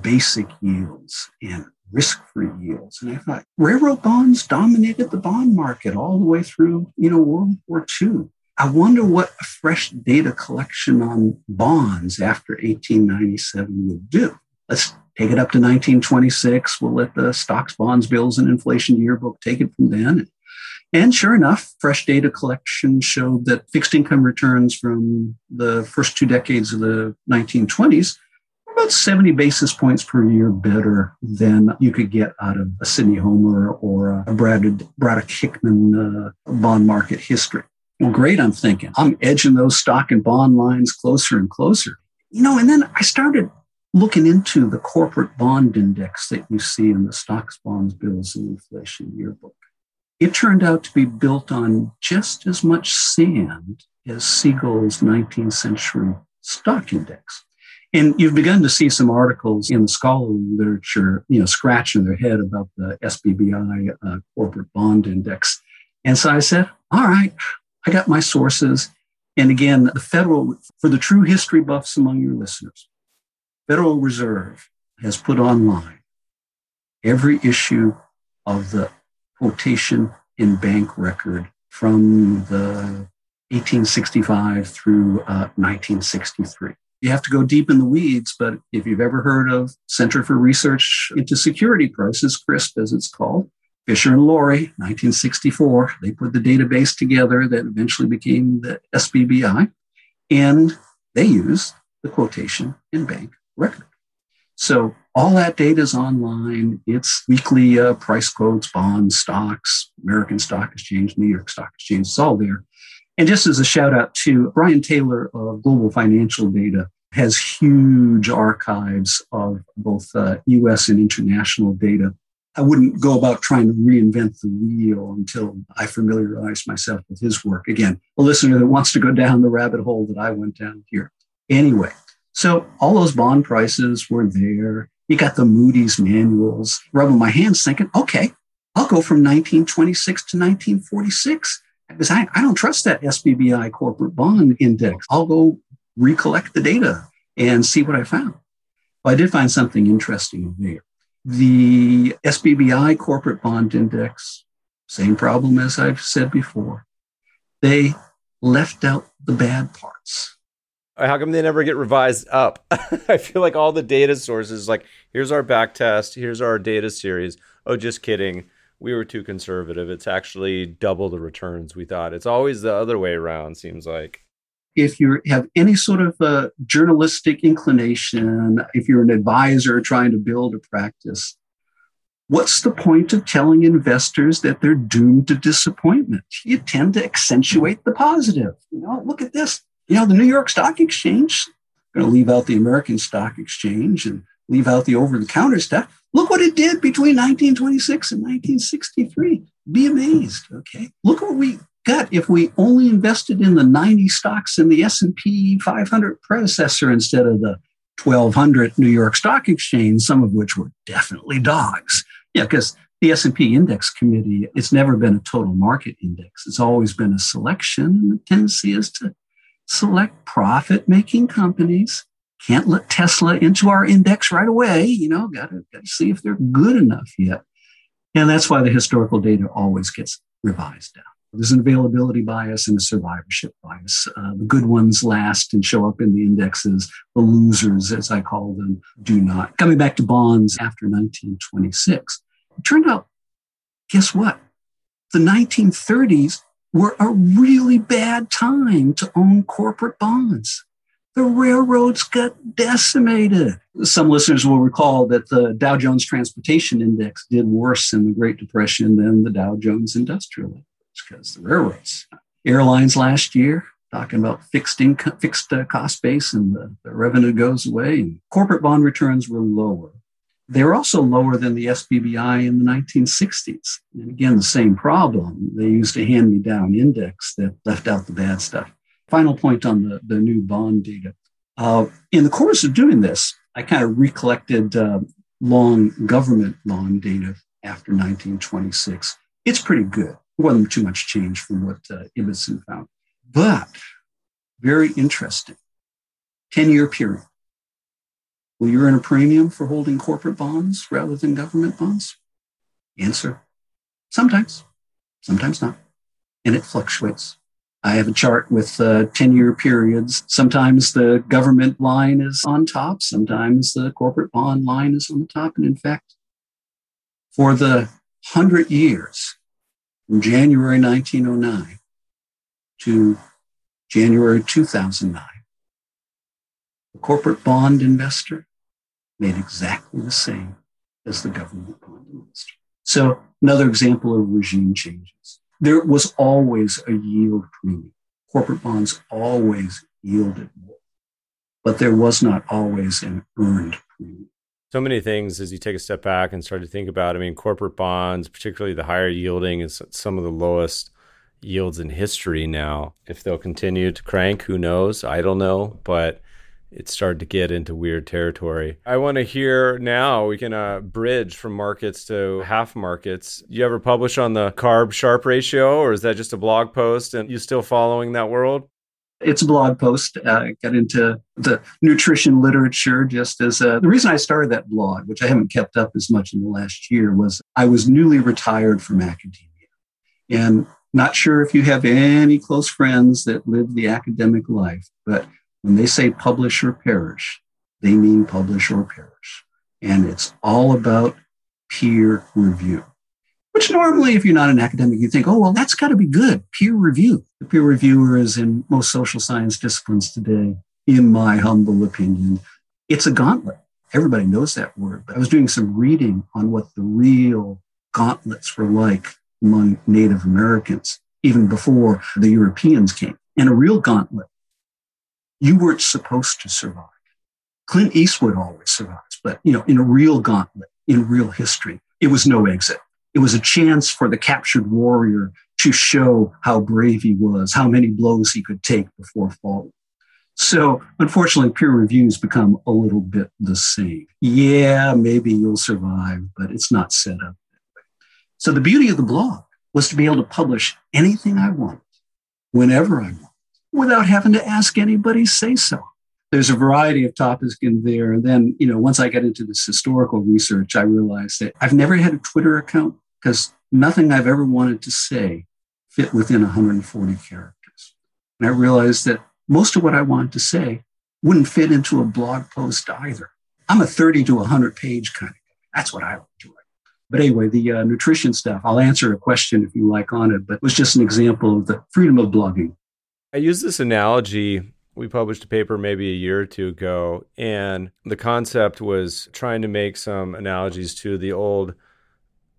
[0.00, 3.02] basic yields and risk-free yields.
[3.02, 7.20] And I thought railroad bonds dominated the bond market all the way through, you know,
[7.20, 8.28] World War II.
[8.56, 14.38] I wonder what a fresh data collection on bonds after 1897 would do.
[14.68, 16.80] Let's take it up to 1926.
[16.80, 20.28] We'll let the stocks, bonds, bills, and inflation yearbook take it from then.
[20.92, 26.26] And sure enough, fresh data collection showed that fixed income returns from the first two
[26.26, 28.16] decades of the 1920s
[28.84, 33.16] about 70 basis points per year better than you could get out of a Sidney
[33.16, 35.94] Homer or a Braddock, Braddock Hickman
[36.46, 37.62] uh, bond market history.
[37.98, 38.92] Well, great, I'm thinking.
[38.98, 41.98] I'm edging those stock and bond lines closer and closer.
[42.30, 43.50] You know, and then I started
[43.94, 48.50] looking into the corporate bond index that you see in the stocks, bonds, bills, and
[48.50, 49.56] inflation yearbook.
[50.20, 56.14] It turned out to be built on just as much sand as Siegel's 19th century
[56.42, 57.46] stock index.
[57.94, 62.16] And you've begun to see some articles in the scholarly literature, you know, scratching their
[62.16, 65.62] head about the SBBI uh, corporate bond index.
[66.04, 67.32] And so I said, all right,
[67.86, 68.90] I got my sources.
[69.36, 72.88] And again, the federal, for the true history buffs among your listeners,
[73.68, 74.68] Federal Reserve
[75.00, 76.00] has put online
[77.04, 77.94] every issue
[78.44, 78.90] of the
[79.38, 83.06] quotation in bank record from the
[83.50, 86.74] 1865 through uh, 1963.
[87.04, 90.22] You have to go deep in the weeds, but if you've ever heard of Center
[90.22, 93.50] for Research into Security Prices, CRSP as it's called,
[93.86, 99.70] Fisher and Lorie, 1964, they put the database together that eventually became the SBBI,
[100.30, 100.78] and
[101.14, 103.84] they use the quotation in bank record.
[104.54, 106.80] So all that data is online.
[106.86, 112.06] It's weekly uh, price quotes, bonds, stocks, American Stock Exchange, New York Stock Exchange.
[112.06, 112.64] It's all there.
[113.16, 118.28] And just as a shout out to Bryan Taylor of Global Financial Data has huge
[118.28, 122.12] archives of both uh, US and international data.
[122.56, 127.44] I wouldn't go about trying to reinvent the wheel until I familiarize myself with his
[127.44, 127.68] work.
[127.68, 130.84] Again, a listener that wants to go down the rabbit hole that I went down
[130.88, 131.12] here.
[131.48, 131.90] Anyway,
[132.32, 134.90] so all those bond prices were there.
[135.08, 138.32] You got the Moody's manuals, rubbing my hands thinking, okay,
[138.74, 141.62] I'll go from 1926 to 1946
[141.94, 145.06] because I, I don't trust that SBBI corporate bond index.
[145.10, 145.58] I'll go
[145.96, 148.34] recollect the data and see what I found.
[149.04, 150.84] Well, I did find something interesting there.
[151.24, 154.44] The SBBI corporate bond index,
[154.88, 156.86] same problem as I've said before.
[157.62, 157.94] They
[158.42, 160.36] left out the bad parts.
[160.96, 162.64] How come they never get revised up?
[163.08, 166.90] I feel like all the data sources, like, here's our back test, here's our data
[166.90, 167.36] series.
[167.66, 168.44] Oh, just kidding.
[168.84, 169.88] We were too conservative.
[169.88, 172.12] It's actually double the returns we thought.
[172.12, 174.20] It's always the other way around, seems like.
[174.76, 180.18] If you have any sort of a journalistic inclination, if you're an advisor trying to
[180.18, 181.36] build a practice,
[182.28, 186.24] what's the point of telling investors that they're doomed to disappointment?
[186.44, 188.54] You tend to accentuate the positive.
[188.70, 191.48] You know, look at this you know, the New York Stock Exchange,
[191.94, 195.60] going to leave out the American Stock Exchange and leave out the over the counter
[195.60, 196.02] stuff.
[196.14, 199.42] Look what it did between 1926 and 1963.
[199.70, 200.46] Be amazed.
[200.52, 200.90] Okay.
[201.02, 205.58] Look what we got if we only invested in the 90 stocks in the S&P
[205.58, 207.58] 500 predecessor instead of the
[208.02, 212.04] 1200 New York Stock Exchange, some of which were definitely dogs.
[212.32, 216.46] Yeah, because the S&P Index Committee, it's never been a total market index.
[216.46, 219.14] It's always been a selection, and the tendency is to
[219.66, 222.06] select profit making companies.
[222.46, 224.84] Can't let Tesla into our index right away.
[224.84, 227.42] You know, got to see if they're good enough yet.
[228.14, 231.04] And that's why the historical data always gets revised down.
[231.32, 234.06] There's an availability bias and a survivorship bias.
[234.16, 236.90] Uh, the good ones last and show up in the indexes.
[237.16, 239.56] The losers, as I call them, do not.
[239.58, 242.22] Coming back to bonds after 1926,
[242.56, 243.08] it turned out,
[243.90, 244.38] guess what?
[245.12, 246.42] The 1930s
[246.72, 250.64] were a really bad time to own corporate bonds.
[251.14, 253.60] The railroads got decimated.
[253.82, 258.36] Some listeners will recall that the Dow Jones Transportation Index did worse in the Great
[258.36, 260.66] Depression than the Dow Jones Industrial Index
[261.08, 262.06] because the railroads.
[262.44, 267.32] Airlines last year, talking about fixed income, fixed uh, cost base, and the, the revenue
[267.32, 268.00] goes away.
[268.00, 269.92] And corporate bond returns were lower.
[270.48, 273.78] They were also lower than the SBBI in the 1960s.
[273.94, 275.52] And again, the same problem.
[275.54, 278.70] They used a hand me down index that left out the bad stuff.
[279.08, 281.14] Final point on the, the new bond data.
[281.56, 285.00] Uh, in the course of doing this, I kind of recollected uh,
[285.40, 289.16] long government bond data after 1926.
[289.44, 290.16] It's pretty good.
[290.38, 292.88] It wasn't too much change from what uh, Ibbotson found.
[293.30, 293.68] But
[294.60, 295.56] very interesting
[296.52, 297.22] 10 year period.
[298.58, 302.16] Well, you earn a premium for holding corporate bonds rather than government bonds?
[302.98, 303.42] Answer
[304.14, 304.64] sometimes,
[305.20, 305.76] sometimes not.
[306.44, 307.36] And it fluctuates.
[307.86, 310.24] I have a chart with uh, 10 year periods.
[310.26, 315.26] Sometimes the government line is on top, sometimes the corporate bond line is on the
[315.26, 315.52] top.
[315.56, 316.14] And in fact,
[317.30, 317.90] for the
[318.32, 319.36] 100 years
[320.08, 321.78] from January 1909
[322.80, 323.18] to
[323.90, 325.22] January 2009,
[326.94, 328.46] the corporate bond investor
[329.18, 330.56] made exactly the same
[331.04, 332.54] as the government bond investor.
[332.82, 335.40] So, another example of regime changes.
[335.60, 337.92] There was always a yield premium.
[338.30, 340.76] Corporate bonds always yielded more,
[341.62, 344.30] but there was not always an earned premium.
[344.72, 347.14] So many things as you take a step back and start to think about.
[347.14, 350.90] I mean, corporate bonds, particularly the higher yielding, is some of the lowest
[351.40, 352.94] yields in history now.
[353.06, 355.04] If they'll continue to crank, who knows?
[355.04, 356.20] I don't know, but
[356.74, 358.78] it started to get into weird territory.
[358.84, 363.42] I want to hear now, we can uh, bridge from markets to half markets.
[363.48, 367.14] You ever publish on the CARB Sharpe ratio, or is that just a blog post
[367.14, 368.68] and you still following that world?
[369.20, 370.18] It's a blog post.
[370.18, 374.68] Uh, I got into the nutrition literature just as a, the reason I started that
[374.68, 377.88] blog, which I haven't kept up as much in the last year, was I was
[377.88, 379.48] newly retired from academia.
[380.28, 385.26] And not sure if you have any close friends that live the academic life, but
[385.64, 387.40] when they say publish or perish,
[387.80, 389.44] they mean publish or perish.
[389.80, 391.16] And it's all about
[391.70, 392.84] peer review,
[393.52, 396.06] which normally, if you're not an academic, you think, oh, well, that's got to be
[396.06, 396.44] good.
[396.52, 397.24] Peer review.
[397.40, 402.40] The peer reviewer is in most social science disciplines today, in my humble opinion,
[402.90, 403.56] it's a gauntlet.
[403.94, 405.04] Everybody knows that word.
[405.06, 407.62] But I was doing some reading on what the real
[407.94, 409.06] gauntlets were like
[409.42, 413.16] among Native Americans, even before the Europeans came.
[413.38, 414.26] And a real gauntlet
[415.44, 416.86] you weren't supposed to survive.
[417.66, 422.06] Clint Eastwood always survives, but you know, in a real gauntlet, in real history, it
[422.06, 422.78] was no exit.
[423.12, 427.68] It was a chance for the captured warrior to show how brave he was, how
[427.68, 429.72] many blows he could take before falling.
[430.34, 434.06] So, unfortunately, peer reviews become a little bit the same.
[434.22, 437.36] Yeah, maybe you'll survive, but it's not set up.
[438.38, 441.82] So, the beauty of the blog was to be able to publish anything I want,
[442.50, 443.33] whenever I want
[443.74, 445.82] without having to ask anybody say so.
[446.30, 448.12] There's a variety of topics in there.
[448.12, 451.72] And then, you know, once I got into this historical research, I realized that I've
[451.72, 455.46] never had a Twitter account because nothing I've ever wanted to say
[455.88, 457.94] fit within 140 characters.
[458.38, 460.84] And I realized that most of what I wanted to say
[461.22, 463.30] wouldn't fit into a blog post either.
[463.68, 465.40] I'm a 30 to 100 page kind of guy.
[465.74, 466.56] That's what I like to write.
[467.10, 470.46] But anyway, the uh, nutrition stuff, I'll answer a question if you like on it,
[470.46, 472.76] but it was just an example of the freedom of blogging.
[473.34, 474.62] I use this analogy.
[474.94, 479.60] We published a paper maybe a year or two ago, and the concept was trying
[479.62, 481.74] to make some analogies to the old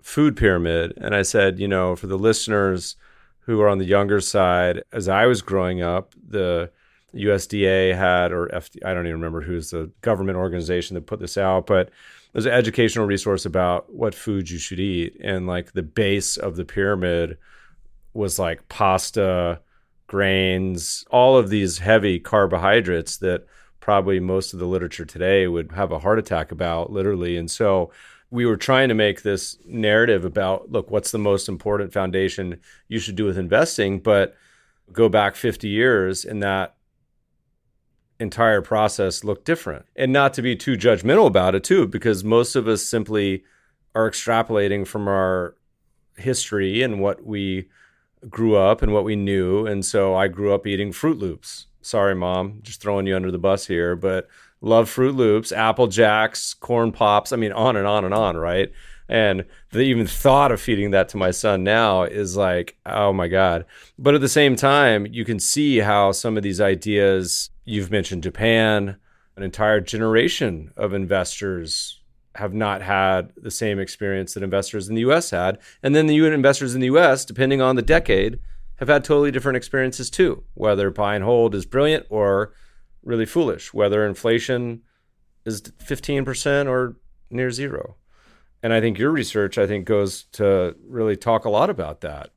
[0.01, 0.91] food pyramid.
[0.97, 2.97] And I said, you know, for the listeners
[3.39, 6.69] who are on the younger side, as I was growing up, the
[7.13, 11.37] USDA had, or FD, I don't even remember who's the government organization that put this
[11.37, 11.89] out, but
[12.33, 15.15] there's an educational resource about what foods you should eat.
[15.21, 17.37] And like the base of the pyramid
[18.13, 19.61] was like pasta,
[20.07, 23.45] grains, all of these heavy carbohydrates that
[23.79, 27.37] probably most of the literature today would have a heart attack about, literally.
[27.37, 27.91] And so
[28.31, 32.99] we were trying to make this narrative about look, what's the most important foundation you
[32.99, 33.99] should do with investing?
[33.99, 34.35] But
[34.91, 36.75] go back 50 years and that
[38.19, 39.85] entire process looked different.
[39.95, 43.43] And not to be too judgmental about it, too, because most of us simply
[43.93, 45.55] are extrapolating from our
[46.17, 47.69] history and what we
[48.29, 49.65] grew up and what we knew.
[49.65, 51.67] And so I grew up eating Froot Loops.
[51.81, 54.27] Sorry, mom, just throwing you under the bus here, but
[54.61, 57.31] love Froot Loops, Apple Jacks, corn pops.
[57.31, 58.71] I mean, on and on and on, right?
[59.07, 63.27] And the even thought of feeding that to my son now is like, oh my
[63.27, 63.65] God.
[63.99, 68.23] But at the same time, you can see how some of these ideas, you've mentioned
[68.23, 68.97] Japan,
[69.35, 71.99] an entire generation of investors
[72.35, 75.57] have not had the same experience that investors in the US had.
[75.81, 78.39] And then the investors in the US, depending on the decade,
[78.77, 82.53] have had totally different experiences too, whether buy and hold is brilliant or
[83.03, 84.81] really foolish, whether inflation
[85.45, 86.97] is 15% or
[87.29, 87.95] near zero.
[88.61, 92.31] And I think your research, I think, goes to really talk a lot about that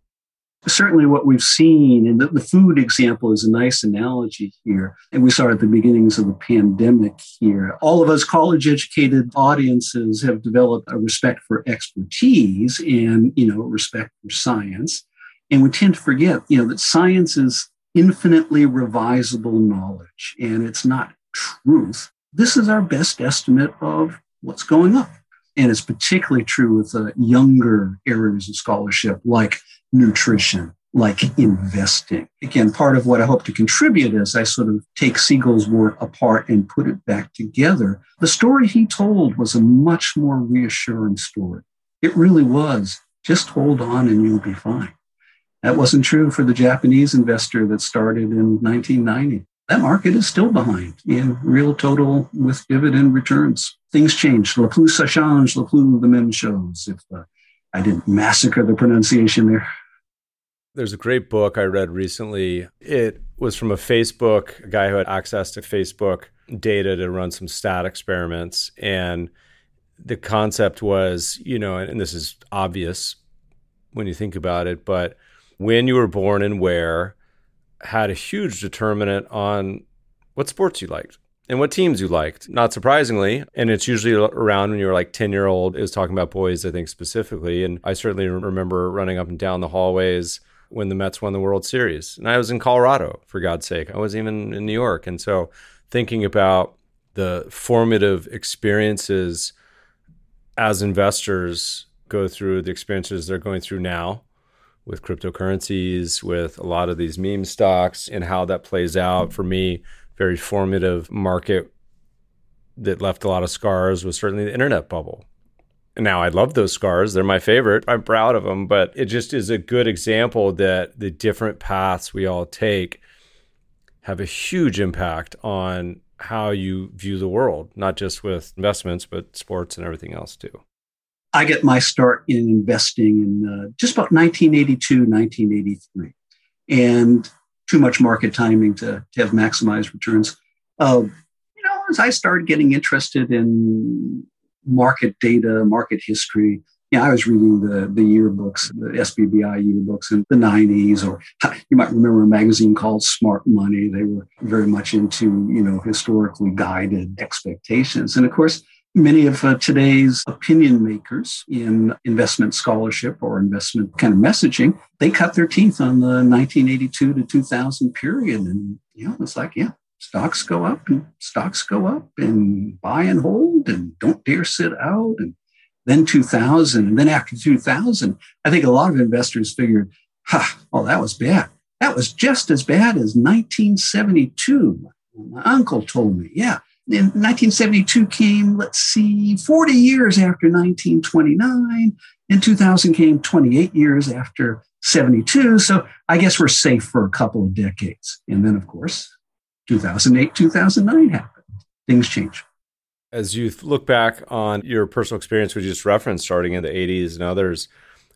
[0.67, 4.97] certainly what we've seen, and the, the, food example is a nice analogy here.
[5.13, 7.79] And we saw at the beginnings of the pandemic here.
[7.81, 13.63] All of us college educated audiences have developed a respect for expertise and, you know,
[13.63, 15.05] respect for science.
[15.51, 20.85] And we tend to forget, you know, that science is infinitely revisable knowledge and it's
[20.85, 22.11] not truth.
[22.33, 25.09] This is our best estimate of what's going on.
[25.57, 29.59] And it's particularly true with the younger areas of scholarship like
[29.93, 32.29] nutrition, like investing.
[32.43, 36.01] Again, part of what I hope to contribute is I sort of take Siegel's work
[36.01, 38.01] apart and put it back together.
[38.21, 41.63] The story he told was a much more reassuring story.
[42.03, 43.01] It really was.
[43.25, 44.95] Just hold on and you'll be fine.
[45.63, 49.45] That wasn't true for the Japanese investor that started in 1990.
[49.69, 53.77] That market is still behind in real total with dividend returns.
[53.93, 54.57] Things change.
[54.57, 56.89] Le plus ça change, le plus the même shows.
[56.89, 57.25] If uh,
[57.75, 59.69] I didn't massacre the pronunciation there.
[60.75, 62.69] There's a great book I read recently.
[62.81, 66.25] It was from a Facebook, a guy who had access to Facebook
[66.59, 68.71] data to run some stat experiments.
[68.79, 69.31] And
[69.99, 73.17] the concept was, you know, and this is obvious
[73.93, 75.17] when you think about it, but
[75.57, 77.17] when you were born and where
[77.83, 79.85] had a huge determinant on
[80.35, 81.19] what sports you liked
[81.49, 82.49] and what teams you liked.
[82.49, 85.77] Not surprisingly, and it's usually around when you were like 10 year old.
[85.77, 87.65] It was talking about boys, I think specifically.
[87.65, 91.41] And I certainly remember running up and down the hallways when the Mets won the
[91.41, 92.19] World Series.
[92.19, 93.91] And I was in Colorado, for God's sake.
[93.91, 95.07] I wasn't even in New York.
[95.07, 95.51] And so
[95.91, 96.75] thinking about
[97.15, 99.55] the formative experiences
[100.59, 104.23] as investors go through the experiences they're going through now
[104.85, 109.43] with cryptocurrencies, with a lot of these meme stocks, and how that plays out for
[109.43, 109.83] me,
[110.19, 111.73] very formative market
[112.77, 115.25] that left a lot of scars was certainly the internet bubble
[115.99, 117.13] now I love those scars.
[117.13, 117.85] They're my favorite.
[117.89, 122.15] I'm proud of them, but it just is a good example that the different paths
[122.15, 123.01] we all take
[124.03, 129.37] have a huge impact on how you view the world, not just with investments, but
[129.37, 130.63] sports and everything else too.
[131.33, 136.15] I get my start in investing in uh, just about 1982, 1983,
[136.71, 137.31] and
[137.69, 140.37] too much market timing to, to have maximized returns.
[140.79, 144.25] Uh, you know, as I started getting interested in
[144.65, 146.63] market data, market history.
[146.91, 151.21] Yeah, I was reading the the yearbooks, the SBBI yearbooks in the 90s, or
[151.69, 153.89] you might remember a magazine called Smart Money.
[153.89, 158.17] They were very much into, you know, historically guided expectations.
[158.17, 158.63] And of course,
[158.99, 165.11] many of uh, today's opinion makers in investment scholarship or investment kind of messaging, they
[165.11, 168.41] cut their teeth on the 1982 to 2000 period.
[168.41, 173.05] And, you know, it's like, yeah, stocks go up and stocks go up and buy
[173.05, 175.17] and hold and don't dare sit out.
[175.19, 175.35] And
[175.89, 179.91] then 2000 and then after 2000 i think a lot of investors figured
[180.27, 181.49] ha oh that was bad.
[181.81, 184.91] That was just as bad as 1972
[185.31, 186.59] my uncle told me yeah
[186.91, 191.97] in 1972 came let's see 40 years after 1929
[192.31, 197.45] and 2000 came 28 years after 72 so i guess we're safe for a couple
[197.45, 199.11] of decades and then of course
[199.69, 201.45] 2008, 2009 happened.
[201.87, 202.45] Things change.
[203.13, 206.71] As you look back on your personal experience, which you just referenced, starting in the
[206.71, 207.69] 80s and others,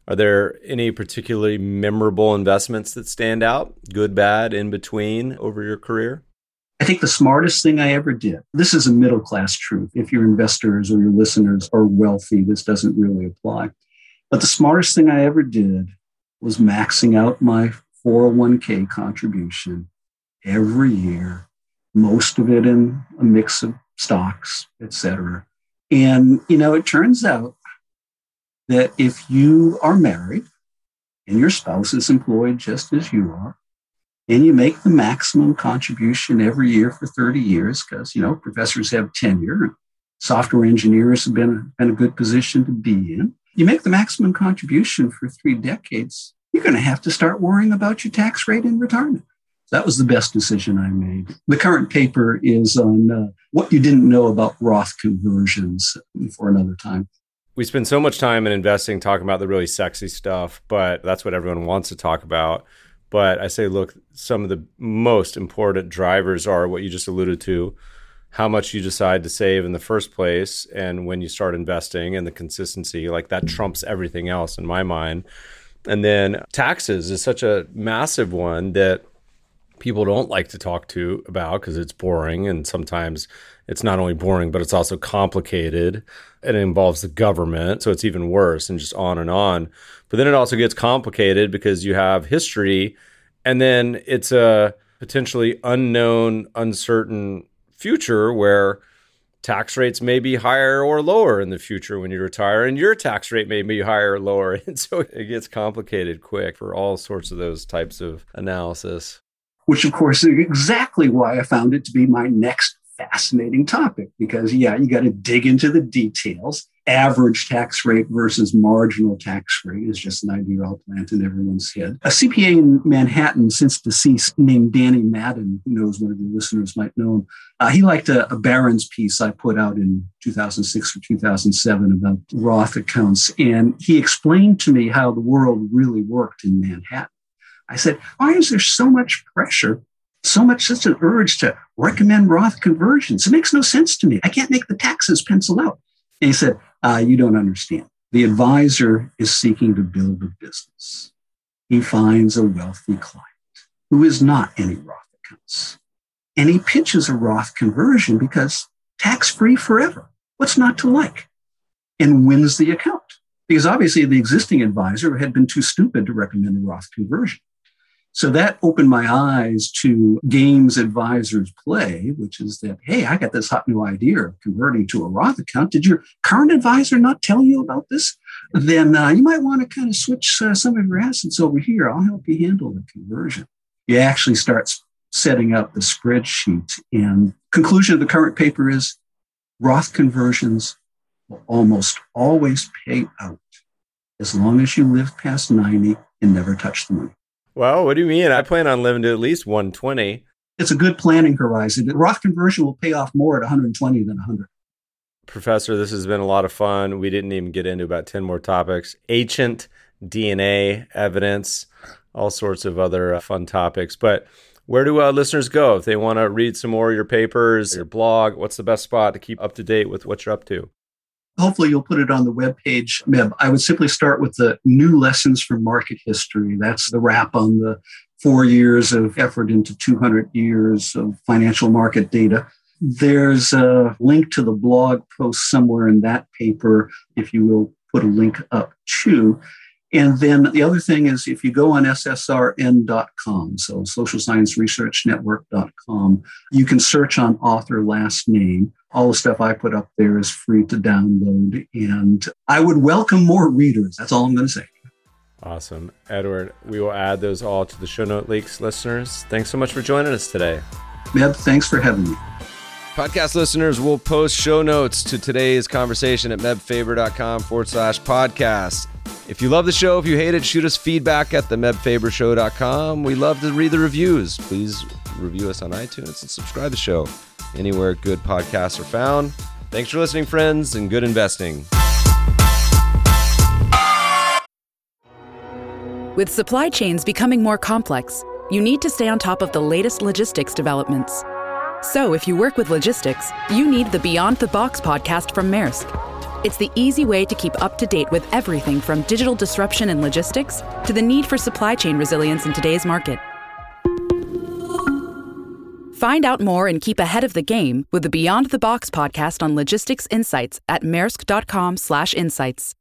[0.08, 5.76] are there any particularly memorable investments that stand out, good, bad, in between over your
[5.76, 6.24] career?
[6.82, 9.92] I think the smartest thing I ever did, this is a middle class truth.
[9.94, 13.70] If your investors or your listeners are wealthy, this doesn't really apply.
[14.32, 15.90] But the smartest thing I ever did
[16.40, 17.70] was maxing out my
[18.04, 19.90] 401k contribution
[20.44, 21.46] every year,
[21.94, 25.46] most of it in a mix of stocks, et cetera.
[25.92, 27.54] And, you know, it turns out
[28.66, 30.46] that if you are married
[31.28, 33.56] and your spouse is employed just as you are,
[34.28, 38.90] and you make the maximum contribution every year for 30 years, because, you know, professors
[38.90, 39.76] have tenure,
[40.20, 43.34] software engineers have been, been a good position to be in.
[43.54, 47.72] You make the maximum contribution for three decades, you're going to have to start worrying
[47.72, 49.24] about your tax rate in retirement.
[49.70, 51.34] That was the best decision I made.
[51.48, 55.96] The current paper is on uh, what you didn't know about Roth conversions
[56.36, 57.08] for another time.
[57.54, 61.24] We spend so much time in investing talking about the really sexy stuff, but that's
[61.24, 62.64] what everyone wants to talk about.
[63.12, 67.42] But I say, look, some of the most important drivers are what you just alluded
[67.42, 67.76] to
[68.30, 72.16] how much you decide to save in the first place and when you start investing
[72.16, 75.24] and the consistency like that trumps everything else in my mind.
[75.86, 79.04] And then taxes is such a massive one that
[79.78, 83.28] people don't like to talk to about because it's boring and sometimes
[83.68, 86.02] it's not only boring but it's also complicated
[86.42, 89.70] and it involves the government so it's even worse and just on and on.
[90.08, 92.96] But then it also gets complicated because you have history
[93.44, 98.80] and then it's a potentially unknown uncertain future where
[99.42, 102.94] tax rates may be higher or lower in the future when you retire and your
[102.94, 104.60] tax rate may be higher or lower.
[104.66, 109.20] And so it gets complicated quick for all sorts of those types of analysis.
[109.66, 112.76] Which of course is exactly why I found it to be my next
[113.10, 114.08] fascinating topic.
[114.18, 116.66] Because, yeah, you got to dig into the details.
[116.86, 121.72] Average tax rate versus marginal tax rate is just an idea I'll plant in everyone's
[121.72, 121.98] head.
[122.02, 126.76] A CPA in Manhattan, since deceased, named Danny Madden, who knows one of your listeners
[126.76, 127.26] might know him,
[127.60, 132.18] uh, he liked a, a Barron's piece I put out in 2006 or 2007 about
[132.32, 133.32] Roth accounts.
[133.38, 137.08] And he explained to me how the world really worked in Manhattan.
[137.68, 139.82] I said, why is there so much pressure,
[140.24, 143.26] so much such an urge to recommend Roth conversions?
[143.26, 144.20] It makes no sense to me.
[144.22, 145.78] I can't make the taxes pencil out.
[146.20, 147.86] And he said, uh, you don't understand.
[148.12, 151.12] The advisor is seeking to build a business.
[151.68, 153.26] he finds a wealthy client
[153.90, 155.78] who is not any Roth accounts.
[156.36, 158.68] And he pitches a Roth conversion because
[158.98, 160.10] tax free forever.
[160.36, 161.28] What's not to like?
[161.98, 163.02] And wins the account
[163.48, 167.40] because obviously the existing advisor had been too stupid to recommend a Roth conversion.
[168.14, 173.32] So that opened my eyes to games advisors play, which is that, hey, I got
[173.32, 175.70] this hot new idea of converting to a Roth account.
[175.70, 178.16] Did your current advisor not tell you about this?
[178.52, 181.58] Then uh, you might want to kind of switch uh, some of your assets over
[181.58, 181.90] here.
[181.90, 183.46] I'll help you handle the conversion.
[183.86, 184.74] You actually start
[185.10, 186.70] setting up the spreadsheet.
[186.92, 188.98] And conclusion of the current paper is
[189.58, 190.76] Roth conversions
[191.28, 193.38] will almost always pay out
[194.20, 197.10] as long as you live past 90 and never touch the money.
[197.54, 198.32] Well, what do you mean?
[198.32, 200.24] I plan on living to at least 120.
[200.58, 201.86] It's a good planning horizon.
[201.86, 204.46] The Roth conversion will pay off more at 120 than 100.
[205.26, 206.98] Professor, this has been a lot of fun.
[206.98, 209.68] We didn't even get into about 10 more topics ancient
[210.04, 211.66] DNA evidence,
[212.14, 213.96] all sorts of other uh, fun topics.
[213.96, 214.26] But
[214.66, 217.74] where do uh, listeners go if they want to read some more of your papers,
[217.74, 218.34] your blog?
[218.34, 220.70] What's the best spot to keep up to date with what you're up to?
[221.38, 223.32] Hopefully, you'll put it on the webpage, Meb.
[223.40, 226.56] I would simply start with the new lessons from market history.
[226.58, 227.80] That's the wrap on the
[228.22, 232.46] four years of effort into 200 years of financial market data.
[232.80, 238.04] There's a link to the blog post somewhere in that paper, if you will put
[238.04, 239.40] a link up too.
[239.92, 245.04] And then the other thing is if you go on ssrn.com, so social science research
[245.04, 248.72] network.com, you can search on author last name.
[248.94, 251.66] All the stuff I put up there is free to download.
[251.74, 253.96] And I would welcome more readers.
[253.98, 254.66] That's all I'm going to say.
[255.42, 255.90] Awesome.
[256.08, 259.24] Edward, we will add those all to the show note leaks, listeners.
[259.24, 260.60] Thanks so much for joining us today.
[261.06, 262.16] Meb, thanks for having me.
[262.94, 268.86] Podcast listeners will post show notes to today's conversation at mebfaber.com forward slash podcast.
[269.28, 273.02] If you love the show, if you hate it, shoot us feedback at the mebfabershow.com.
[273.02, 274.36] We love to read the reviews.
[274.36, 274.84] Please
[275.18, 277.06] review us on iTunes and subscribe to the show
[277.56, 279.32] anywhere good podcasts are found.
[279.70, 281.64] Thanks for listening, friends, and good investing.
[286.14, 290.02] With supply chains becoming more complex, you need to stay on top of the latest
[290.02, 291.24] logistics developments.
[291.82, 295.88] So, if you work with logistics, you need the Beyond the Box podcast from Maersk.
[296.44, 300.02] It's the easy way to keep up to date with everything from digital disruption in
[300.02, 303.18] logistics to the need for supply chain resilience in today's market.
[306.02, 309.40] Find out more and keep ahead of the game with the Beyond the Box podcast
[309.40, 312.74] on logistics insights at maersk.com/insights.